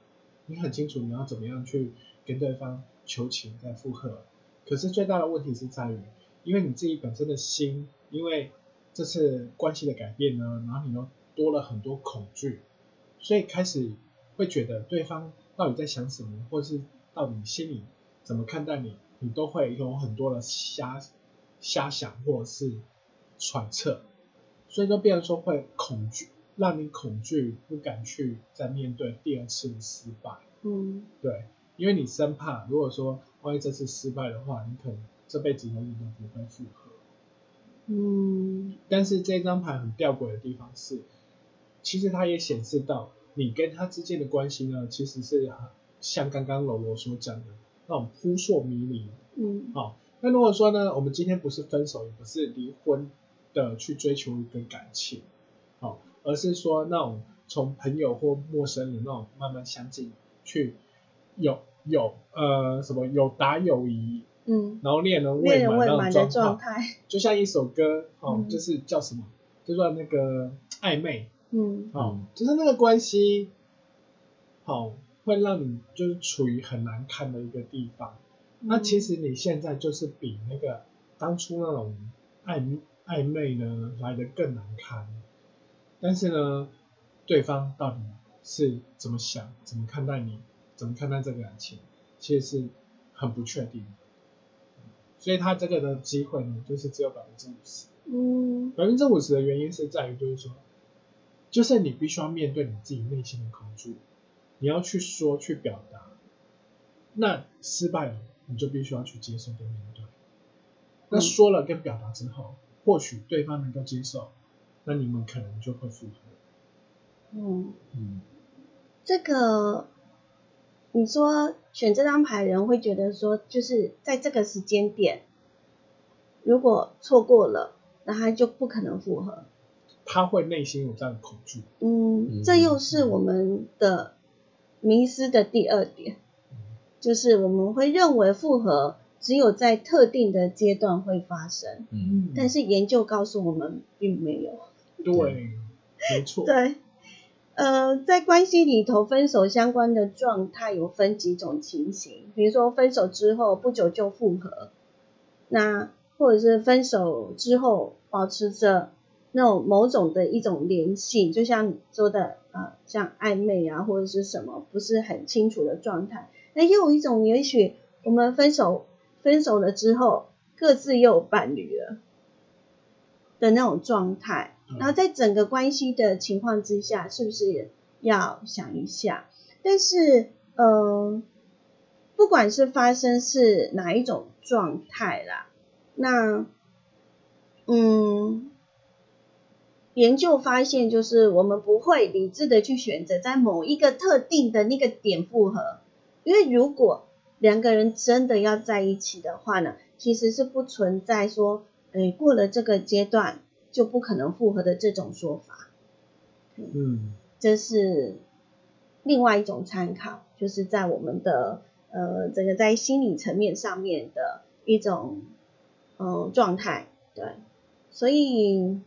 [0.46, 1.92] 你很清楚你要怎么样去
[2.26, 4.22] 跟对方求情再复合。
[4.68, 6.00] 可是最大的问题是在于，
[6.44, 8.50] 因为你自己本身的心，因为
[8.94, 12.60] 这次关系的改变呢，然后你又多了很多恐惧，
[13.18, 13.92] 所以开始
[14.36, 16.82] 会觉得对方到底在想什么，或是
[17.14, 17.84] 到底心里
[18.22, 21.00] 怎么看待你，你都会有很多的瞎
[21.60, 22.80] 瞎想或者是
[23.38, 24.02] 揣测，
[24.68, 30.32] 所以就变成说会恐惧，让你恐惧不敢去再面对第二次的失败。
[30.62, 36.81] 嗯对，因为你生怕，如果说万一这次失败的话，你可能这辈子永远都不会复合。
[37.86, 41.00] 嗯但是这张牌很吊诡的地方是，
[41.82, 45.68] 其实它也显示到你跟他之间的关系呢，其实是很
[46.00, 47.46] 像刚刚柔柔所讲的
[47.86, 49.08] 那种扑朔迷离。
[49.34, 53.10] 嗯好、那如果说呢，我们今天不是分手，也不是离婚
[53.54, 55.22] 的去追求一个感情，
[55.80, 60.12] 好、而是说那种从朋友或陌生人那种慢慢相近，
[60.44, 60.74] 去
[61.36, 68.48] 有有呃什么有打有疑，嗯，然后恋人未满那状态，就像一首歌哦，嗯。
[68.48, 69.24] 就是叫什么，
[69.64, 71.28] 就叫那个暧昧。
[71.50, 71.90] 嗯。
[71.92, 73.50] 哦，嗯就是那个关系，
[74.64, 78.16] 好、会让你就是处于很难看的一个地方。
[78.60, 80.82] 那其实你现在就是比那个
[81.18, 81.96] 当初那种
[82.44, 85.06] 暧暧昧呢来的更难堪，
[86.00, 86.68] 但是呢，
[87.26, 87.98] 对方到底
[88.44, 90.38] 是怎么想、怎么看待你、
[90.76, 91.78] 怎么看待这个感情，
[92.18, 92.68] 其实是
[93.12, 94.01] 很不确定的。
[95.22, 97.86] 所以他这个的机会呢，就是只有百分之五十。
[98.06, 100.52] 嗯百分之五十的原因是在于，就是说，
[101.48, 103.94] 就是你必须要面对你自己内心的恐惧，
[104.58, 106.10] 你要去说去表达，
[107.14, 108.16] 那失败了，
[108.46, 110.04] 你就必须要去接受跟面对。
[111.08, 114.32] 那说了跟表达之后，或许对方能够接受，
[114.82, 116.14] 那你们可能就会复合。
[117.30, 118.20] 嗯，嗯，
[119.04, 119.86] 这个
[120.92, 125.22] 你说选这张牌的人会觉得说，就是在这个时间点，
[126.42, 127.72] 如果错过了，
[128.04, 129.44] 那他就不可能复合。
[130.04, 132.44] 他会内心有这样的恐惧，嗯，嗯。
[132.44, 134.14] 这又是我们的
[134.80, 136.16] 迷失的第二点，
[137.00, 144.58] 就是我们会认为复合只有在特定的阶段会发生，嗯，但是研究告诉我们并没有。
[145.04, 145.52] 对，
[146.10, 146.74] 没错，对，
[147.54, 154.70] 呃，在关系里头，分手相关的状态有分几种情形，比如说分手之后不久就复合，
[155.48, 158.90] 那或者是分手之后保持着
[159.32, 166.30] 那种某种的一种联系，就像你说的，呃，像暧昧啊或者是什么不是很清楚的状态。
[166.54, 168.86] 那又有一种，也许我们分手
[169.22, 171.98] 分手了之后，各自又有伴侣了
[173.38, 174.56] 的那种状态。
[174.78, 177.70] 然后在整个关系的情况之下，是不是
[178.00, 179.28] 要想一下？
[179.62, 181.22] 但是，呃，
[182.16, 185.46] 不管是发生是哪一种状态啦，
[185.94, 186.46] 那，
[187.66, 188.50] 嗯，
[189.94, 195.78] 研究发现就是我们不会理智的去选择在某一个特定的那个点复合，
[196.24, 197.06] 因为如果
[197.38, 203.40] 两个人真的要在一起的话呢，其实是不存在说，诶，过了这个阶段
[203.72, 205.68] 就不可能复合的这种说法。
[206.56, 208.18] 嗯，这是
[209.02, 215.22] 另外一种参考，就是在我们的呃这个在心理层面上面的一种
[215.96, 217.24] 呃状态，对，
[217.90, 218.80] 所以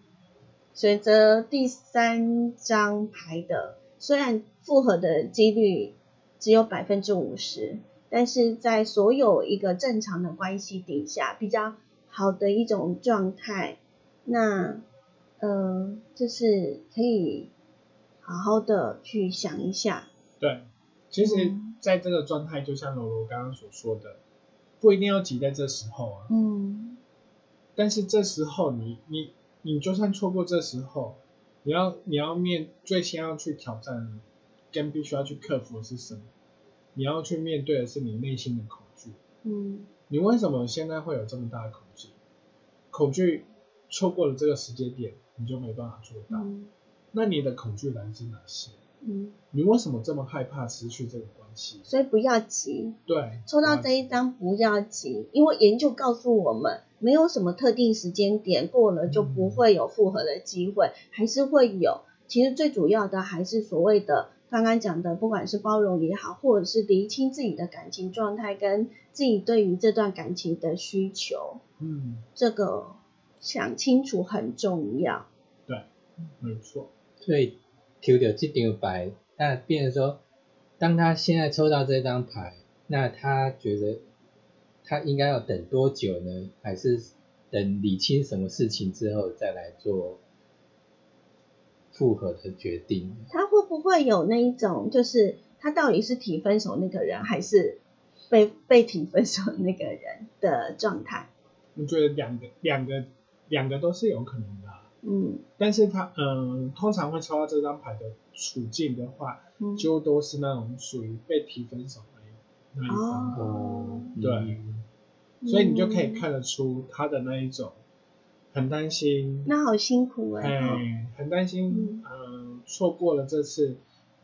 [0.73, 5.95] 选择第三张牌的，虽然复合的几率
[6.39, 7.79] 只有百分之五十，
[8.09, 11.75] 但是在所有一个正常的关系底下，比较
[12.07, 13.77] 好的一种状态，
[14.25, 14.81] 那
[15.39, 17.49] 呃就是可以
[18.19, 20.07] 好好的去想一下，
[20.39, 20.63] 对。
[21.09, 24.17] 其实嗯，在这个状态，就像柔柔刚刚所说的，
[24.81, 26.27] 不一定要急在这时候啊。
[26.29, 26.97] 嗯
[27.75, 31.15] 但是这时候你你你就算错过这时候，
[31.63, 34.19] 你要你要面最先要去挑战
[34.71, 36.21] 跟必须要去克服的是什么？
[36.95, 39.11] 你要去面对的是你内心的恐惧。
[39.43, 42.09] 嗯你为什么现在会有这么大的恐惧？
[42.91, 43.45] 恐惧
[43.95, 46.43] 错过了这个时间点，你就没办法做到。
[46.43, 46.65] 嗯
[47.17, 48.71] 那你的恐惧来自哪些？
[48.99, 51.79] 嗯，你为什么这么害怕失去这个关系？
[51.81, 62.01] 所以不要急，对，抽到这一张不要急，因为研究告诉我们，没有什么特定时间点过了就不会有复合的机会，还是会有。
[62.27, 72.87] 其实最主要的还是所谓的刚刚讲的，不管是包容也好，或者是厘清自己的感情状态跟自己对于这段感情的需求，嗯，这个
[73.45, 75.27] 想清楚很重要。
[75.67, 75.77] 对，
[76.39, 76.89] 没错，
[77.19, 77.59] 所以
[78.01, 80.19] 抽到这张牌，那变成说，
[80.79, 82.55] 当他现在抽到这张牌，
[82.87, 83.99] 那他觉得
[84.83, 86.49] 他应该要等多久呢？
[86.63, 86.99] 还是
[87.51, 90.19] 等理清什么事情之后再来做
[91.91, 93.15] 复合的决定？
[93.29, 97.77] 他会不会有那一种，就是他到底是提分手那个人，还是
[98.27, 101.29] 被被提分手那个人的状态？
[101.75, 103.05] 我觉得两个两个
[103.49, 104.67] 两个都是有可能的。
[104.67, 105.39] 啊、嗯。
[105.57, 112.33] 但是他嗯，通常会抽到这张牌的处境的话，嗯，就都是那种属于被提分手那一
[112.75, 114.83] 那一方的，哦，对，嗯。
[115.45, 117.71] 所以你就可以嗯，看得出他的那一种
[118.51, 123.77] 很担心，那好辛苦哎、哎，很担心，嗯，错过了这次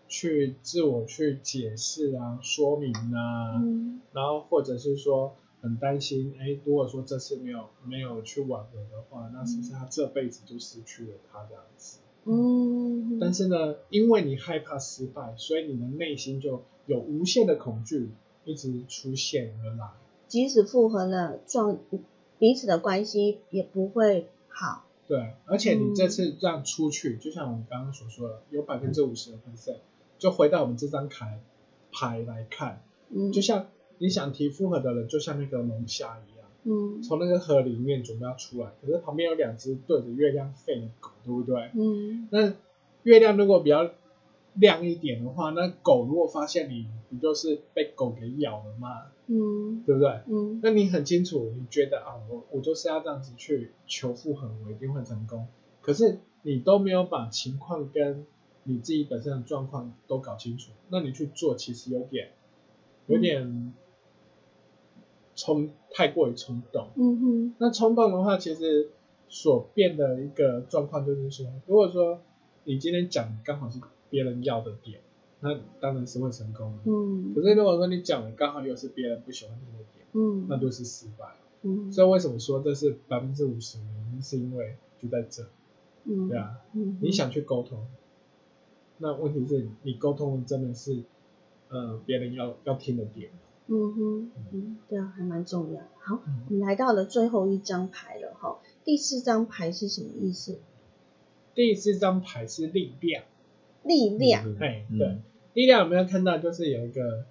[0.08, 4.02] 去自我去解释啊、说明啊，嗯。
[4.14, 12.00] 然后或者是说很担心，哎，如果说这次没有没有去挽回的话，那是不是他这辈子就失去了他这样子？
[12.26, 18.12] 嗯，但是呢，因为你害怕失败，所以你的内心就有无限的恐惧
[18.46, 19.92] 一直出现而来。
[20.28, 21.80] 即使复合了，状
[22.38, 24.86] 彼此的关系也不会好。
[25.08, 29.76] 对，而且你这嗯次这样出去，就像我们刚刚所说的，有百分之五十的分胜，
[30.18, 31.42] 就回到我们这张牌
[31.92, 33.68] 牌来看，嗯，就像
[34.02, 41.70] 你想提复合的人，就像那个龙虾一样，嗯从那个河里面准备要出来，可是旁边有两只对着月亮吠的狗，对不对？
[41.76, 42.54] 嗯那
[43.04, 43.92] 月亮如果比较
[44.56, 49.04] 亮一点的话，那狗如果发现你，不就是被狗给咬了吗？
[49.28, 50.10] 嗯对不对？
[50.28, 55.48] 嗯那你很清楚，你觉得啊，我我就是要这样子去求复合，我一定会成功。
[55.82, 58.26] 可是你都没有把情况跟
[58.64, 62.32] 你自己本身的状况都搞清楚，那你去做其实有点
[63.08, 63.74] 有点
[65.42, 66.90] 冲，太过于冲动。
[66.96, 67.56] 嗯哼。
[67.58, 68.90] 那冲动的话，其实
[69.28, 72.20] 所变的一个状况就是说，如果说
[72.64, 73.80] 你今天讲的刚好是
[74.12, 75.02] 别人要的点，
[75.40, 76.92] 那当然是会成功的。
[76.92, 77.34] 嗯。
[77.34, 80.46] 可是如果说你讲的刚好又是别人不喜欢听的点，嗯。
[80.48, 81.36] 那就是失败。
[81.64, 81.92] 嗯。
[81.92, 85.44] 所以为什么说这是百分之五十的原因，是因为就在这，
[86.04, 86.30] 嗯。
[86.30, 87.88] 对啊，嗯你想去沟通，
[89.00, 91.04] 那问题是你沟通真的是
[91.70, 93.32] 呃别人要要听的点，
[93.68, 95.82] 嗯哼嗯对啊，还蛮重要。
[96.00, 98.60] 好，嗯我们来到了最后一张牌了哈。
[98.84, 100.60] 第四张牌是什么意思？
[101.54, 103.24] 第四张牌是力量，
[103.84, 104.46] 力量。
[104.46, 105.18] 嗯哎、嗯对，
[105.54, 106.38] 力量有没有看到？
[106.38, 107.26] 就是有一个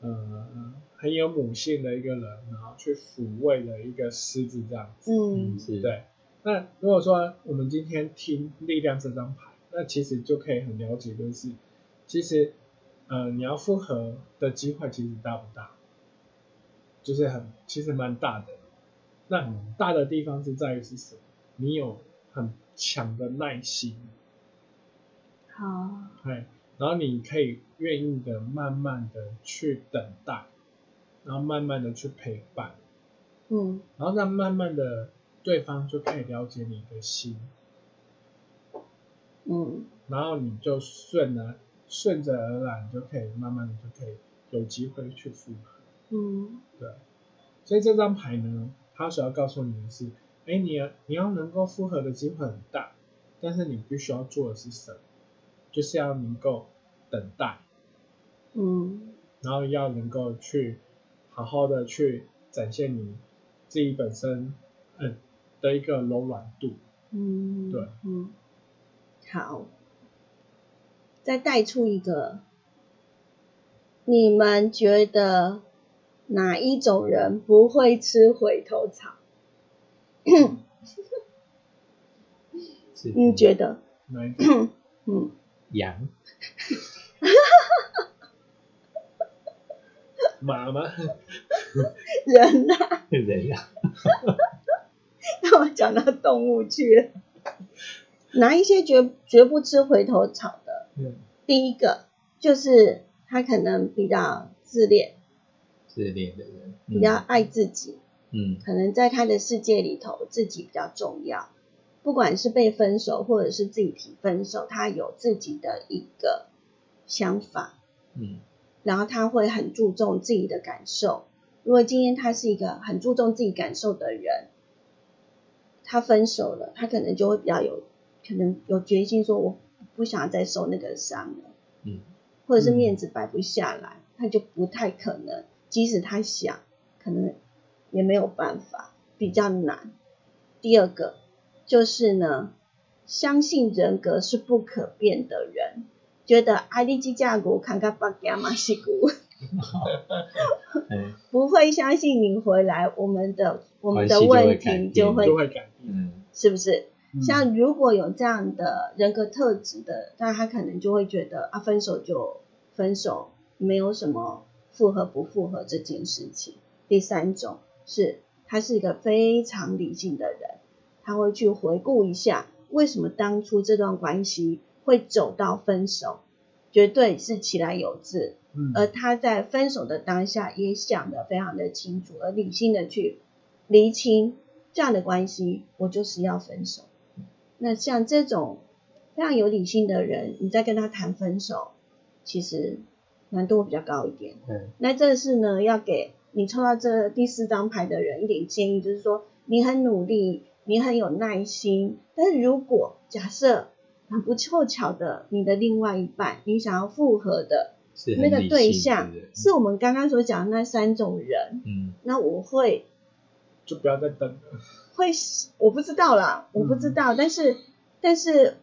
[0.00, 5.12] 呃很有母性的一个人，然后去抚慰了一个狮子这样子。
[5.12, 6.04] 嗯是，对，
[6.42, 11.50] 那如果说我们今天听力量这张牌，那其实就可以很了解，就是
[12.06, 12.54] 其实
[13.08, 15.70] 呃你要复合的机会其实大不大？
[17.06, 18.46] 就是很其实蛮大的。
[19.28, 21.20] 那大的地方是在于是什么？
[21.54, 22.00] 你有
[22.32, 23.96] 很强的耐心，
[25.48, 25.64] 好，
[26.24, 26.46] 哎，
[26.78, 30.46] 然后你可以愿意的慢慢的去等待，
[31.24, 32.74] 然后慢慢的去陪伴，
[33.48, 35.10] 嗯然后那慢慢的
[35.44, 37.38] 对方就可以了解你的心，
[39.44, 41.54] 嗯然后你就顺了
[41.88, 44.16] 顺着而然，就可以慢慢的就可以
[44.50, 45.80] 有机会去复合。
[46.10, 46.60] 嗯。
[46.78, 46.88] 对，
[47.64, 50.10] 所以这张牌呢，它所要告诉你的是，
[50.46, 52.92] 哎，你要你要能够复合的机会很大，
[53.40, 54.98] 但是你必须要做的是什么？
[55.72, 56.66] 就是要能够
[57.10, 57.58] 等待，
[58.54, 59.12] 嗯。
[59.42, 60.80] 然后要能够去
[61.30, 63.14] 好好的去展现你
[63.68, 64.54] 自己本身
[64.98, 65.16] 嗯
[65.60, 66.74] 的一个柔软度。
[67.10, 68.32] 嗯，对，嗯，
[69.30, 69.66] 好，
[71.22, 72.40] 再带出一个，
[74.04, 75.60] 你们觉得
[76.28, 79.10] 哪一种人不会吃回头草？
[83.14, 83.78] 你觉得？
[85.06, 85.30] 嗯，
[85.70, 86.08] 羊？
[90.40, 90.82] 马吗？
[92.26, 93.68] 人啊，人啊？
[95.42, 97.08] 让我讲到动物去了。
[98.34, 100.86] 哪一些绝绝不吃回头草的？
[100.96, 101.14] 嗯，
[101.46, 102.04] 第一个
[102.38, 105.15] 就是他可能比较自恋，
[105.96, 107.96] 自恋的人，比较爱自己，
[108.30, 108.58] 嗯。
[108.62, 111.48] 可能在他的世界里头自己比较重要。
[112.02, 116.48] 不管是被分手或者是自己提分手，他有自己的一个
[117.06, 117.78] 想法，
[118.12, 118.40] 嗯。
[118.82, 121.24] 然后他会很注重自己的感受。
[121.64, 124.48] 如果今天他是一个很注重自己感受的人，
[125.82, 127.84] 他分手了，他可能就会比较有
[128.28, 129.56] 可能有决心说我
[129.96, 131.50] 不想再受那个伤了，
[131.84, 132.00] 嗯。
[132.46, 136.60] 或者是面子摆不下来，他就不太可能，即使他想，
[137.02, 137.34] 可能
[137.90, 139.90] 也没有办法，比较难。
[140.60, 141.14] 第二个
[141.66, 142.52] 就是呢，
[143.06, 145.84] 相信人格是不可变的人，
[146.24, 149.08] 觉得阿里基架骨看看巴加马西骨，
[150.88, 155.70] 哎不会相信你回来，我们的我们的问题就会就会改变。
[155.82, 156.86] 嗯是不是？
[157.12, 162.40] 嗯像如果有这样的人格特质的，那他可能就会觉得啊，分手就
[162.74, 164.45] 分手，没有什么
[164.76, 166.54] 复合不复合这件事情。
[166.88, 170.58] 第三种是他是一个非常理性的人，
[171.02, 176.20] 他会去回顾一下为什么当初这段关系会走到分手，
[176.70, 183.18] 绝对是其来有自，嗯而他在分手的当下也想得非常的清楚，而理性的去
[183.66, 184.36] 厘清
[184.72, 186.82] 这样的关系，我就是要分手。
[187.58, 188.58] 那像这种
[189.14, 191.68] 非常有理性的人，你在跟他谈分手，
[192.22, 192.78] 其实
[193.30, 194.34] 难度会比较高一点。
[194.48, 194.68] 嗯。
[194.78, 203.68] 那这是呢，要给你抽到这第四张牌的人一点建议，就是说你很努力，你很有耐心，但是如果假设
[204.08, 207.72] 很不凑巧的，你的另外一半，你想要复合的
[208.18, 211.92] 那个对象是我们刚刚所讲的那三种人，嗯。
[212.02, 212.86] 那我会
[213.64, 214.28] 就不要再等。
[214.28, 214.36] 了。
[214.94, 215.10] 会
[215.58, 217.56] 我不知道啦，我不知道，但是
[218.00, 218.56] 但是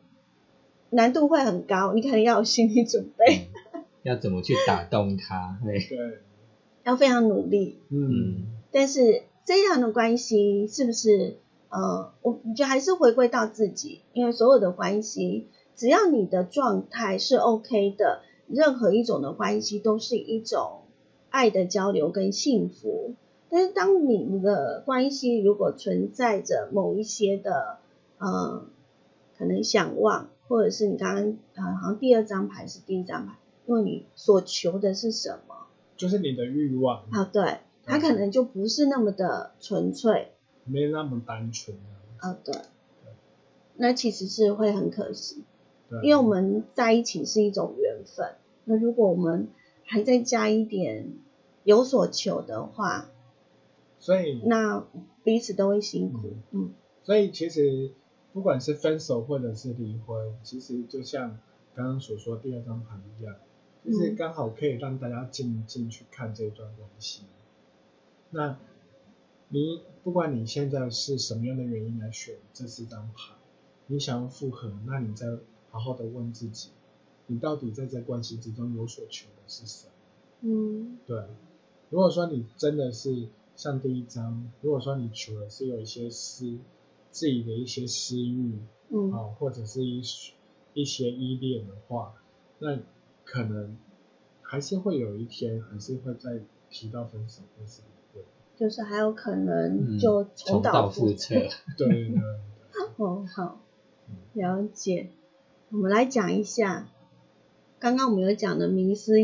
[0.90, 3.62] 难度会很高，你可能要有心理准备，嗯
[4.04, 5.58] 要怎么去打动他？
[5.64, 6.22] 哎对，
[6.84, 7.80] 要非常努力。
[7.90, 11.38] 嗯，嗯但是这样的关系是不是
[11.70, 20.82] 呃，我觉得还是回归到自己，因为所有的关系只要你的状态是 OK 的，任何一种的关系都是一种
[21.30, 23.16] 爱的交流跟幸福。
[23.50, 27.78] 但是当你们的关系如果存在着某一些的
[28.18, 28.66] 呃
[29.38, 33.34] 可能想望，或者是你刚刚呃好像第二张牌是第一张牌，
[33.66, 35.68] 因为你所求的是什么？
[35.96, 40.34] 就是你的欲望啊，对，他可能就不是那么的纯粹
[40.66, 42.28] 没那么单纯啊。
[42.30, 42.56] 啊，对，
[43.76, 45.44] 那其实是会很可惜，
[45.90, 48.36] 对，因为我们在一起是一种缘分。
[48.66, 49.50] 那如果我们
[49.86, 51.14] 还再加一点
[51.64, 53.10] 有所求的话，
[54.00, 54.86] 所以那
[55.24, 56.34] 彼此都会辛苦。
[56.52, 57.92] 嗯所以其实
[58.32, 61.38] 不管是分手或者是离婚，其实就像
[61.76, 63.36] 刚刚所说第二张牌一样，
[63.86, 67.24] 就是嗯刚好可以让大家静静去看这段关系。
[68.32, 68.58] 那
[69.50, 73.36] 你不管你现在是什么样的原因来选这四张牌，
[73.88, 75.28] 你想要复合，那你再
[75.70, 76.70] 好好的问自己，
[77.28, 79.92] 你到底在这关系之中有所求的是什么？
[80.42, 81.24] 嗯对，
[81.90, 86.58] 如果说你真的是像第一章，如果说你求的是有一些私
[87.12, 88.60] 自己的一些私欲
[88.96, 90.04] 嗯啊、或者是一
[90.74, 92.14] 一些依恋的话，
[92.60, 92.80] 那
[93.34, 93.76] 可能
[94.44, 98.24] 还是会有一天还是会再提到分手或是离婚。
[98.56, 101.34] 就是还有可能嗯就重蹈蹈覆辙。
[101.34, 102.22] 对对 对，
[102.98, 103.60] 哦，好
[104.08, 105.10] 嗯，了解。
[105.72, 106.88] 我们来讲一下，
[107.80, 109.16] 刚刚我们有讲的迷思，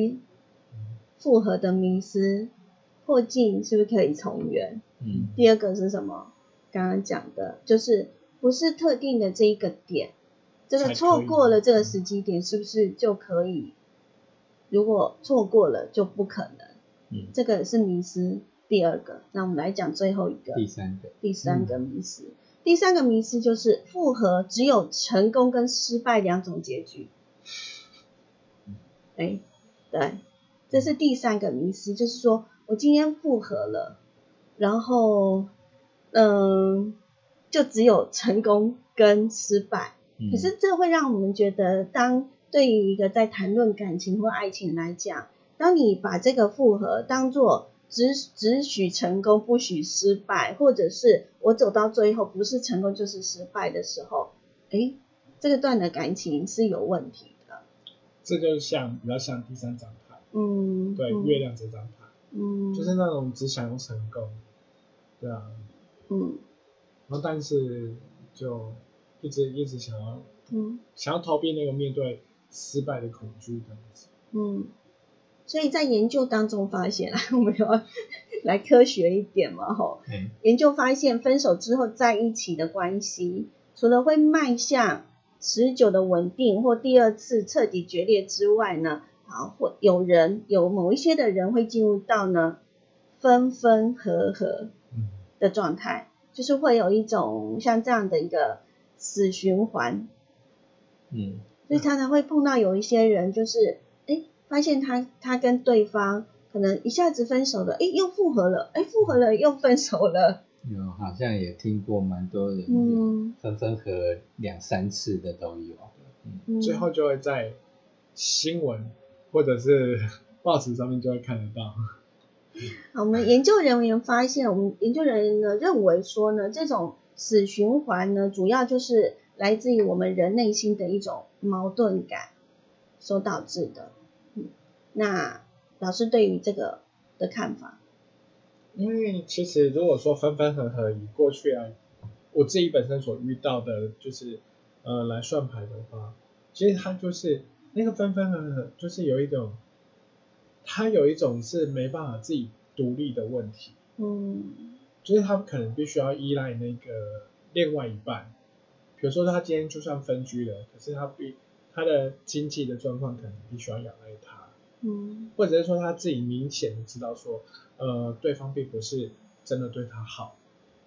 [1.19, 2.47] 复合的迷思，
[3.05, 4.81] 破镜是不是可以重圆？
[5.01, 6.33] 嗯第二个是什么？
[6.71, 8.09] 刚刚讲的，就是
[8.41, 10.09] 不是特定的这一个点，
[10.67, 13.75] 这个错过了这个时机点，是不是就可以？
[14.69, 16.67] 如果错过了就不可能，
[17.09, 18.39] 嗯，这个是迷失。
[18.67, 22.25] 第二个，那我们来讲最后一个，第三个，第三个迷思。
[22.63, 27.07] 第三个迷失就是复合只有成功跟失败两种结局。
[29.15, 29.39] 哎，
[29.89, 30.19] 对，
[30.69, 33.97] 这是第三个迷失，就是说我今天复合了，
[34.57, 35.45] 然后
[36.11, 36.93] 嗯，
[37.49, 39.95] 就只有成功跟失败。
[40.19, 45.27] 嗯可是这会让我们觉得，当对于一个在谈论感情或爱情来讲，
[45.57, 54.31] 当你把这个复合当做只只许成功不许失败，或者是我走到最后不是成功就是失败的时候，
[54.69, 54.95] 诶，
[55.39, 57.59] 这个段的感情是有问题的。
[58.23, 61.25] 这就像比较像第三张牌，嗯，对，嗯。
[61.25, 64.29] 月亮这张牌，嗯，就是那种只想要成功，
[65.19, 65.51] 对啊，
[66.09, 66.37] 嗯。
[67.07, 67.95] 然后但是
[68.33, 68.71] 就
[69.21, 70.21] 一直一直想要
[70.51, 70.79] 嗯。
[70.95, 72.21] 想要逃避那个面对
[72.51, 74.07] 失败的恐惧这样子。
[74.31, 74.67] 嗯，
[75.45, 77.81] 所以在研究当中发现，来 我们要
[78.43, 80.01] 来科学一点嘛，吼。
[80.07, 85.05] 哎研究发现，分手之后在一起的关系，除了会迈向
[85.39, 92.59] 持久的稳定或第二次彻底决裂之外呢，啊，或有人有某一些的人会进入到呢
[93.19, 95.07] 分分合合嗯，
[95.39, 98.59] 的状态，就是会有一种像这样的一个
[98.97, 100.07] 死循环，
[101.11, 101.39] 嗯
[101.69, 113.35] 所以常常会碰到有一些人，就是哎，发现他他跟对方可能一下子分手了，哎，又复合了，哎，复合了又分手了，有好像也听过蛮多人嗯。
[113.39, 115.75] 分分合两三次的都有。
[116.25, 116.39] 嗯。
[116.47, 117.53] 嗯，最后就会在
[118.15, 118.89] 新闻
[119.31, 119.99] 或者是
[120.41, 121.75] 报纸上面就会看得到。
[122.95, 132.29] 好，我们研究人员发现，我们研究人员呢认为说呢，这种死循环呢，主要就是来自于我们人内心的一种矛盾感
[132.99, 133.91] 所导致的。
[134.35, 134.49] 嗯，
[134.93, 135.41] 那
[135.79, 136.81] 老师对于这个
[137.17, 137.79] 的看法，
[138.75, 141.65] 因为其实如果说分分合合，以过去啊
[142.33, 144.41] 我自己本身所遇到的，就是
[144.83, 146.13] 呃来算牌的话，
[146.53, 149.53] 其实它就是那个分分合合，就是有一种，
[150.65, 154.75] 它有一种是没办法自己独立的问题，嗯。
[155.01, 158.31] 就是他可能必须要依赖那个另外一半，
[158.99, 161.35] 比如说他今天就算分居了，可是他必
[161.73, 164.49] 他的经济的状况可能必须要仰赖他，
[164.81, 165.31] 嗯。
[165.37, 167.43] 或者是说他自己明显的知道说，
[167.77, 169.11] 呃，对方并不是
[169.43, 170.37] 真的对他好，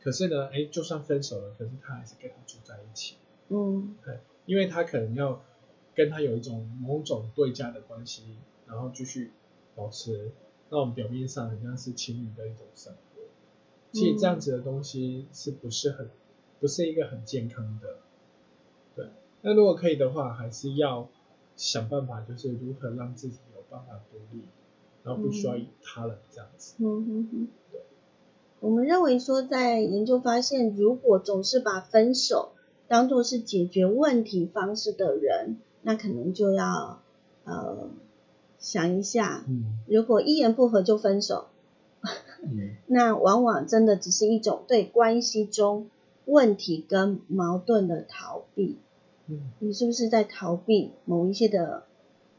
[0.00, 3.16] 可是呢，哎，就算分手了，可是他还是跟他住在一起，
[3.48, 3.96] 嗯。
[4.04, 5.42] 对因为他可能要
[5.94, 9.30] 跟他有一种某种对价的关系，然后继续
[9.76, 10.32] 保持
[10.68, 13.22] 那种表面上很像是情侣的一种生活。
[13.92, 16.10] 其实这样子的东西是不是很，
[16.62, 17.96] 不是一个很健康的，
[18.94, 19.06] 对。
[19.40, 21.08] 那如果可以的话，还是要
[21.56, 24.42] 想办法，就是如何让自己有办法独立，
[25.02, 26.76] 然后不需要依他人这样子。
[26.78, 27.48] 嗯哼哼。
[28.60, 32.52] 我们认为说，在研究发现，如果总是把分手
[32.86, 37.02] 当做是解决问题方式的人，那可能就要
[37.42, 37.90] 呃
[38.60, 41.46] 想一下，嗯如果一言不合就分手，
[42.44, 45.90] 嗯 那往往真的只是一种对关系中
[46.26, 48.78] 问题跟矛盾的逃避。
[49.28, 51.84] 嗯，你是不是在逃避某一些的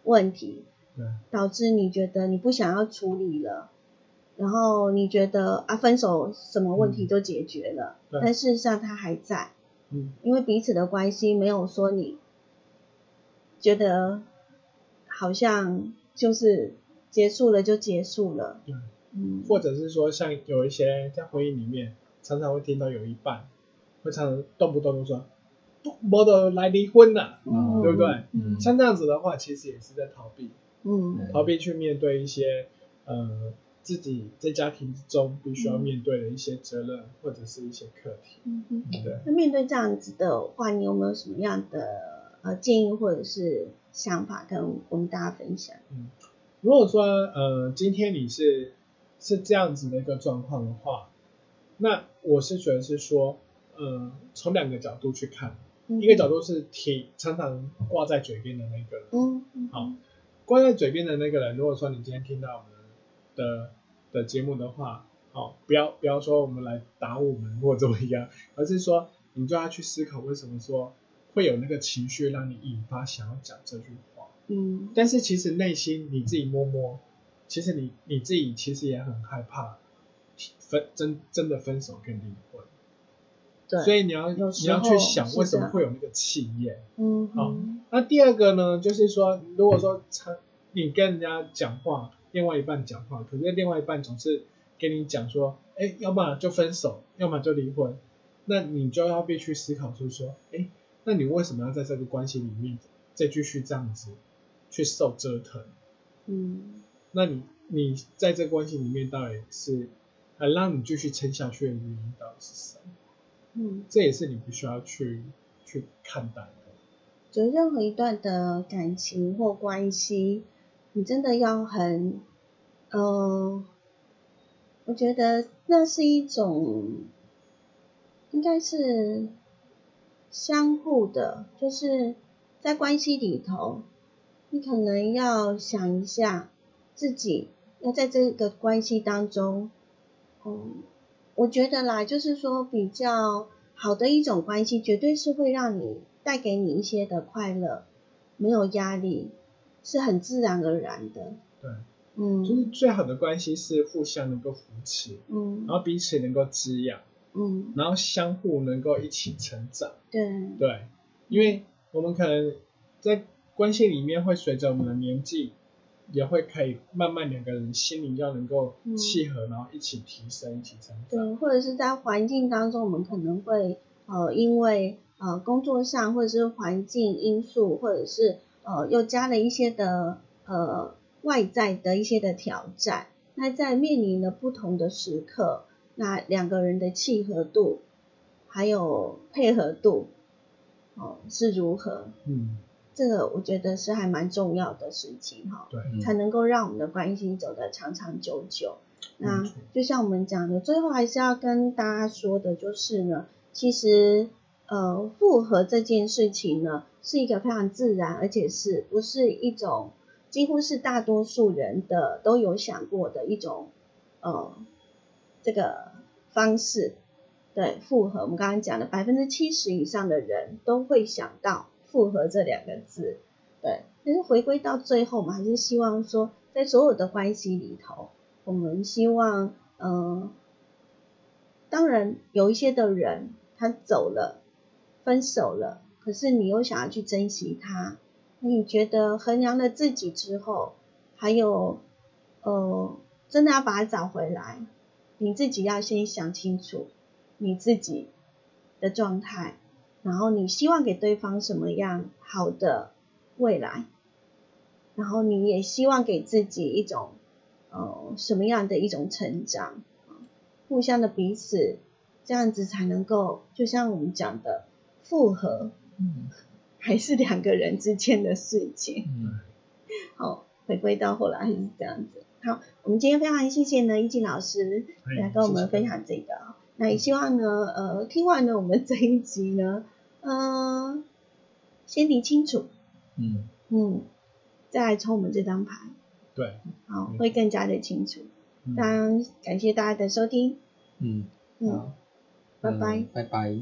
[0.03, 0.65] 问题，
[0.97, 3.69] 对，导致你觉得你不想要处理了，
[4.35, 8.19] 然后你觉得啊分手什么问题都解决了，对。
[8.21, 9.51] 但事实上它还在，
[9.91, 10.11] 嗯。
[10.23, 12.17] 因为彼此的关系没有说你
[13.61, 14.21] 觉得
[15.07, 16.73] 好像就是
[17.09, 18.75] 结束了就结束了，对，
[19.13, 23.47] 嗯，或者是说像有一些在婚姻里面，常常会听到有一半
[24.03, 25.25] 会常常动不动就说，
[26.09, 28.23] 不得来离婚了，嗯对不对？
[28.31, 30.51] 嗯像这样子的话，其实也是在逃避，
[30.83, 32.67] 嗯逃避去面对一些
[33.05, 38.39] 呃自己在家庭之中必须要面对的一些责任或者是一些课题。
[38.45, 38.83] 嗯嗯。
[39.03, 41.87] 对，那面对这样子的话，你有没有什么样的
[42.43, 45.75] 呃建议或者是想法跟我们大家分享？
[46.61, 48.73] 如果说呃今天你是
[49.19, 51.09] 是这样子的一个状况的话，
[51.77, 53.37] 那我是觉得是说
[53.83, 55.57] 呃从两个角度去看，
[55.87, 59.93] 一个角度是提常常挂在嘴边的那个人，嗯，嗯，好
[60.45, 62.71] 挂在嘴边的那个人，如果说你今天听到我们
[63.35, 63.73] 的
[64.11, 70.95] 的节目的话，好，不要不要说我们来打我们或怎么样， 而是说你就要去思考为什么说
[71.33, 74.27] 会有那个情绪让你引发想要讲这句话。
[74.47, 74.91] 嗯。
[74.95, 76.99] 但是其实内心你自己摸摸，
[77.47, 79.79] 其实你你自己其实也很害怕
[80.59, 82.63] 分真真的分手跟离婚，
[83.67, 84.51] 对，所以你要你要
[84.81, 86.81] 去想为什么会有那个气焰。
[86.97, 90.37] 嗯好嗯那第二个呢，就是说，如果说他
[90.71, 94.45] 你跟人家讲话，另外一半讲话，可是另外一半总是
[94.79, 97.97] 跟你讲说，哎，要么就分手，要么就离婚，
[98.45, 100.69] 那你就要必须思考就是说，哎，
[101.03, 102.79] 那你为什么要在这个关系里面
[103.13, 104.09] 再继续这样子
[104.71, 105.61] 去受折腾？
[106.25, 109.89] 嗯那你你在这关系里面到底是
[110.37, 112.91] 还让你继续撑下去的原因到底是什么？
[113.53, 115.23] 嗯，这也是你必须要去
[115.65, 116.49] 去看待的。
[117.31, 120.43] 就任何一段的感情或关系，
[120.91, 122.19] 你真的要很，
[122.91, 123.63] 呃，
[124.85, 127.05] 我觉得那是一种，
[128.29, 129.29] 应该是
[130.29, 132.15] 相互的，就是
[132.59, 133.81] 在关系里头，
[134.51, 136.51] 你可能要想一下
[136.93, 137.49] 自己
[137.79, 139.71] 要在这个关系当中，
[140.45, 140.83] 嗯，
[141.35, 147.85] 我觉得啦，就是说比较好的一种关系，绝对是会让你带给你一些的快乐，
[148.37, 149.31] 没有压力，
[149.83, 151.33] 是很自然而然的。
[151.61, 151.71] 对，
[152.15, 156.99] 嗯，就是最好的关系是互相能够扶持，嗯然后彼此能够滋养，
[157.33, 159.91] 嗯，然后相互能够一起成长。
[160.11, 160.21] 对，
[160.59, 160.81] 对，
[161.29, 162.53] 因为我们可能
[162.99, 163.23] 在
[163.55, 165.53] 关系里面会随着我们的年纪，
[166.11, 171.09] 也会可以慢慢两个人心灵要能够嗯契合，然后一起提升，一起成长。
[171.09, 183.07] 对，或者是在环境当中，我们可能会呃，因为呃工作上或者是环境因素，或者是呃又加了一些的呃外在的一些的挑战。
[183.35, 185.63] 那在面临了不同的时刻，
[185.95, 187.79] 那两个人的契合度
[188.47, 190.09] 还有配合度
[190.95, 192.09] 哦是如何？
[192.27, 192.57] 嗯，
[192.93, 195.67] 这个我觉得是还蛮重要的事情哈。
[195.69, 198.77] 对，嗯才能够让我们的关系走得长长久久。
[199.17, 204.29] 那就像我们讲的，最后还是要跟大家说的，就是呢，其实
[204.67, 209.91] 呃，复合这件事情呢，是一个非常自然，而且是不是一种
[210.29, 213.69] 几乎是大多数人的都有想过的一种
[214.21, 214.53] 呃
[215.41, 215.91] 这个
[216.31, 216.93] 方式。
[217.55, 223.19] 对复合，我们刚刚讲的百分之七十以上的人都会想到复合这两个字。
[223.61, 228.09] 对，但是回归到最后，我们还是希望说，在所有的关系里头，
[228.45, 230.31] 我们希望，呃，
[231.69, 234.41] 当然有一些的人他走了，
[235.03, 237.97] 分手了，可是你又想要去珍惜他，
[238.39, 240.73] 你觉得衡量了自己之后，
[241.15, 241.77] 还有，
[242.41, 242.97] 呃，
[243.29, 244.65] 真的要把他找回来，
[245.19, 246.87] 你自己要先想清楚
[247.37, 248.09] 你自己
[248.81, 249.57] 的状态，
[250.03, 252.91] 然后你希望给对方什么样好的
[253.37, 253.85] 未来，
[254.95, 257.11] 然后你也希望给自己一种
[257.71, 259.81] 呃什么样的一种成长，
[260.67, 261.77] 互相的彼此，
[262.25, 264.65] 这样子才能够，就像我们讲的
[265.03, 266.29] 复合，嗯
[266.77, 269.05] 还是两个人之间的事情。
[269.07, 269.39] 嗯
[270.17, 272.23] 好，回归到后来还是这样子。
[272.43, 276.33] 好，我们今天非常谢谢呢，易静老师哎来跟我们分享这个。
[276.75, 279.85] 那也希望呢，呃，听完了我们这一集呢，
[280.23, 281.03] 呃，
[281.85, 282.65] 先理清楚，
[283.17, 284.01] 嗯，嗯，
[284.69, 285.75] 再来抽我们这张牌，
[286.33, 288.21] 对，好，嗯会更加的清楚。
[288.65, 288.75] 嗯。
[288.75, 290.57] 当然，感谢大家的收听，
[290.99, 291.25] 嗯，
[291.59, 291.91] 嗯，好，
[292.61, 292.97] 拜拜。
[292.99, 293.59] 嗯拜拜。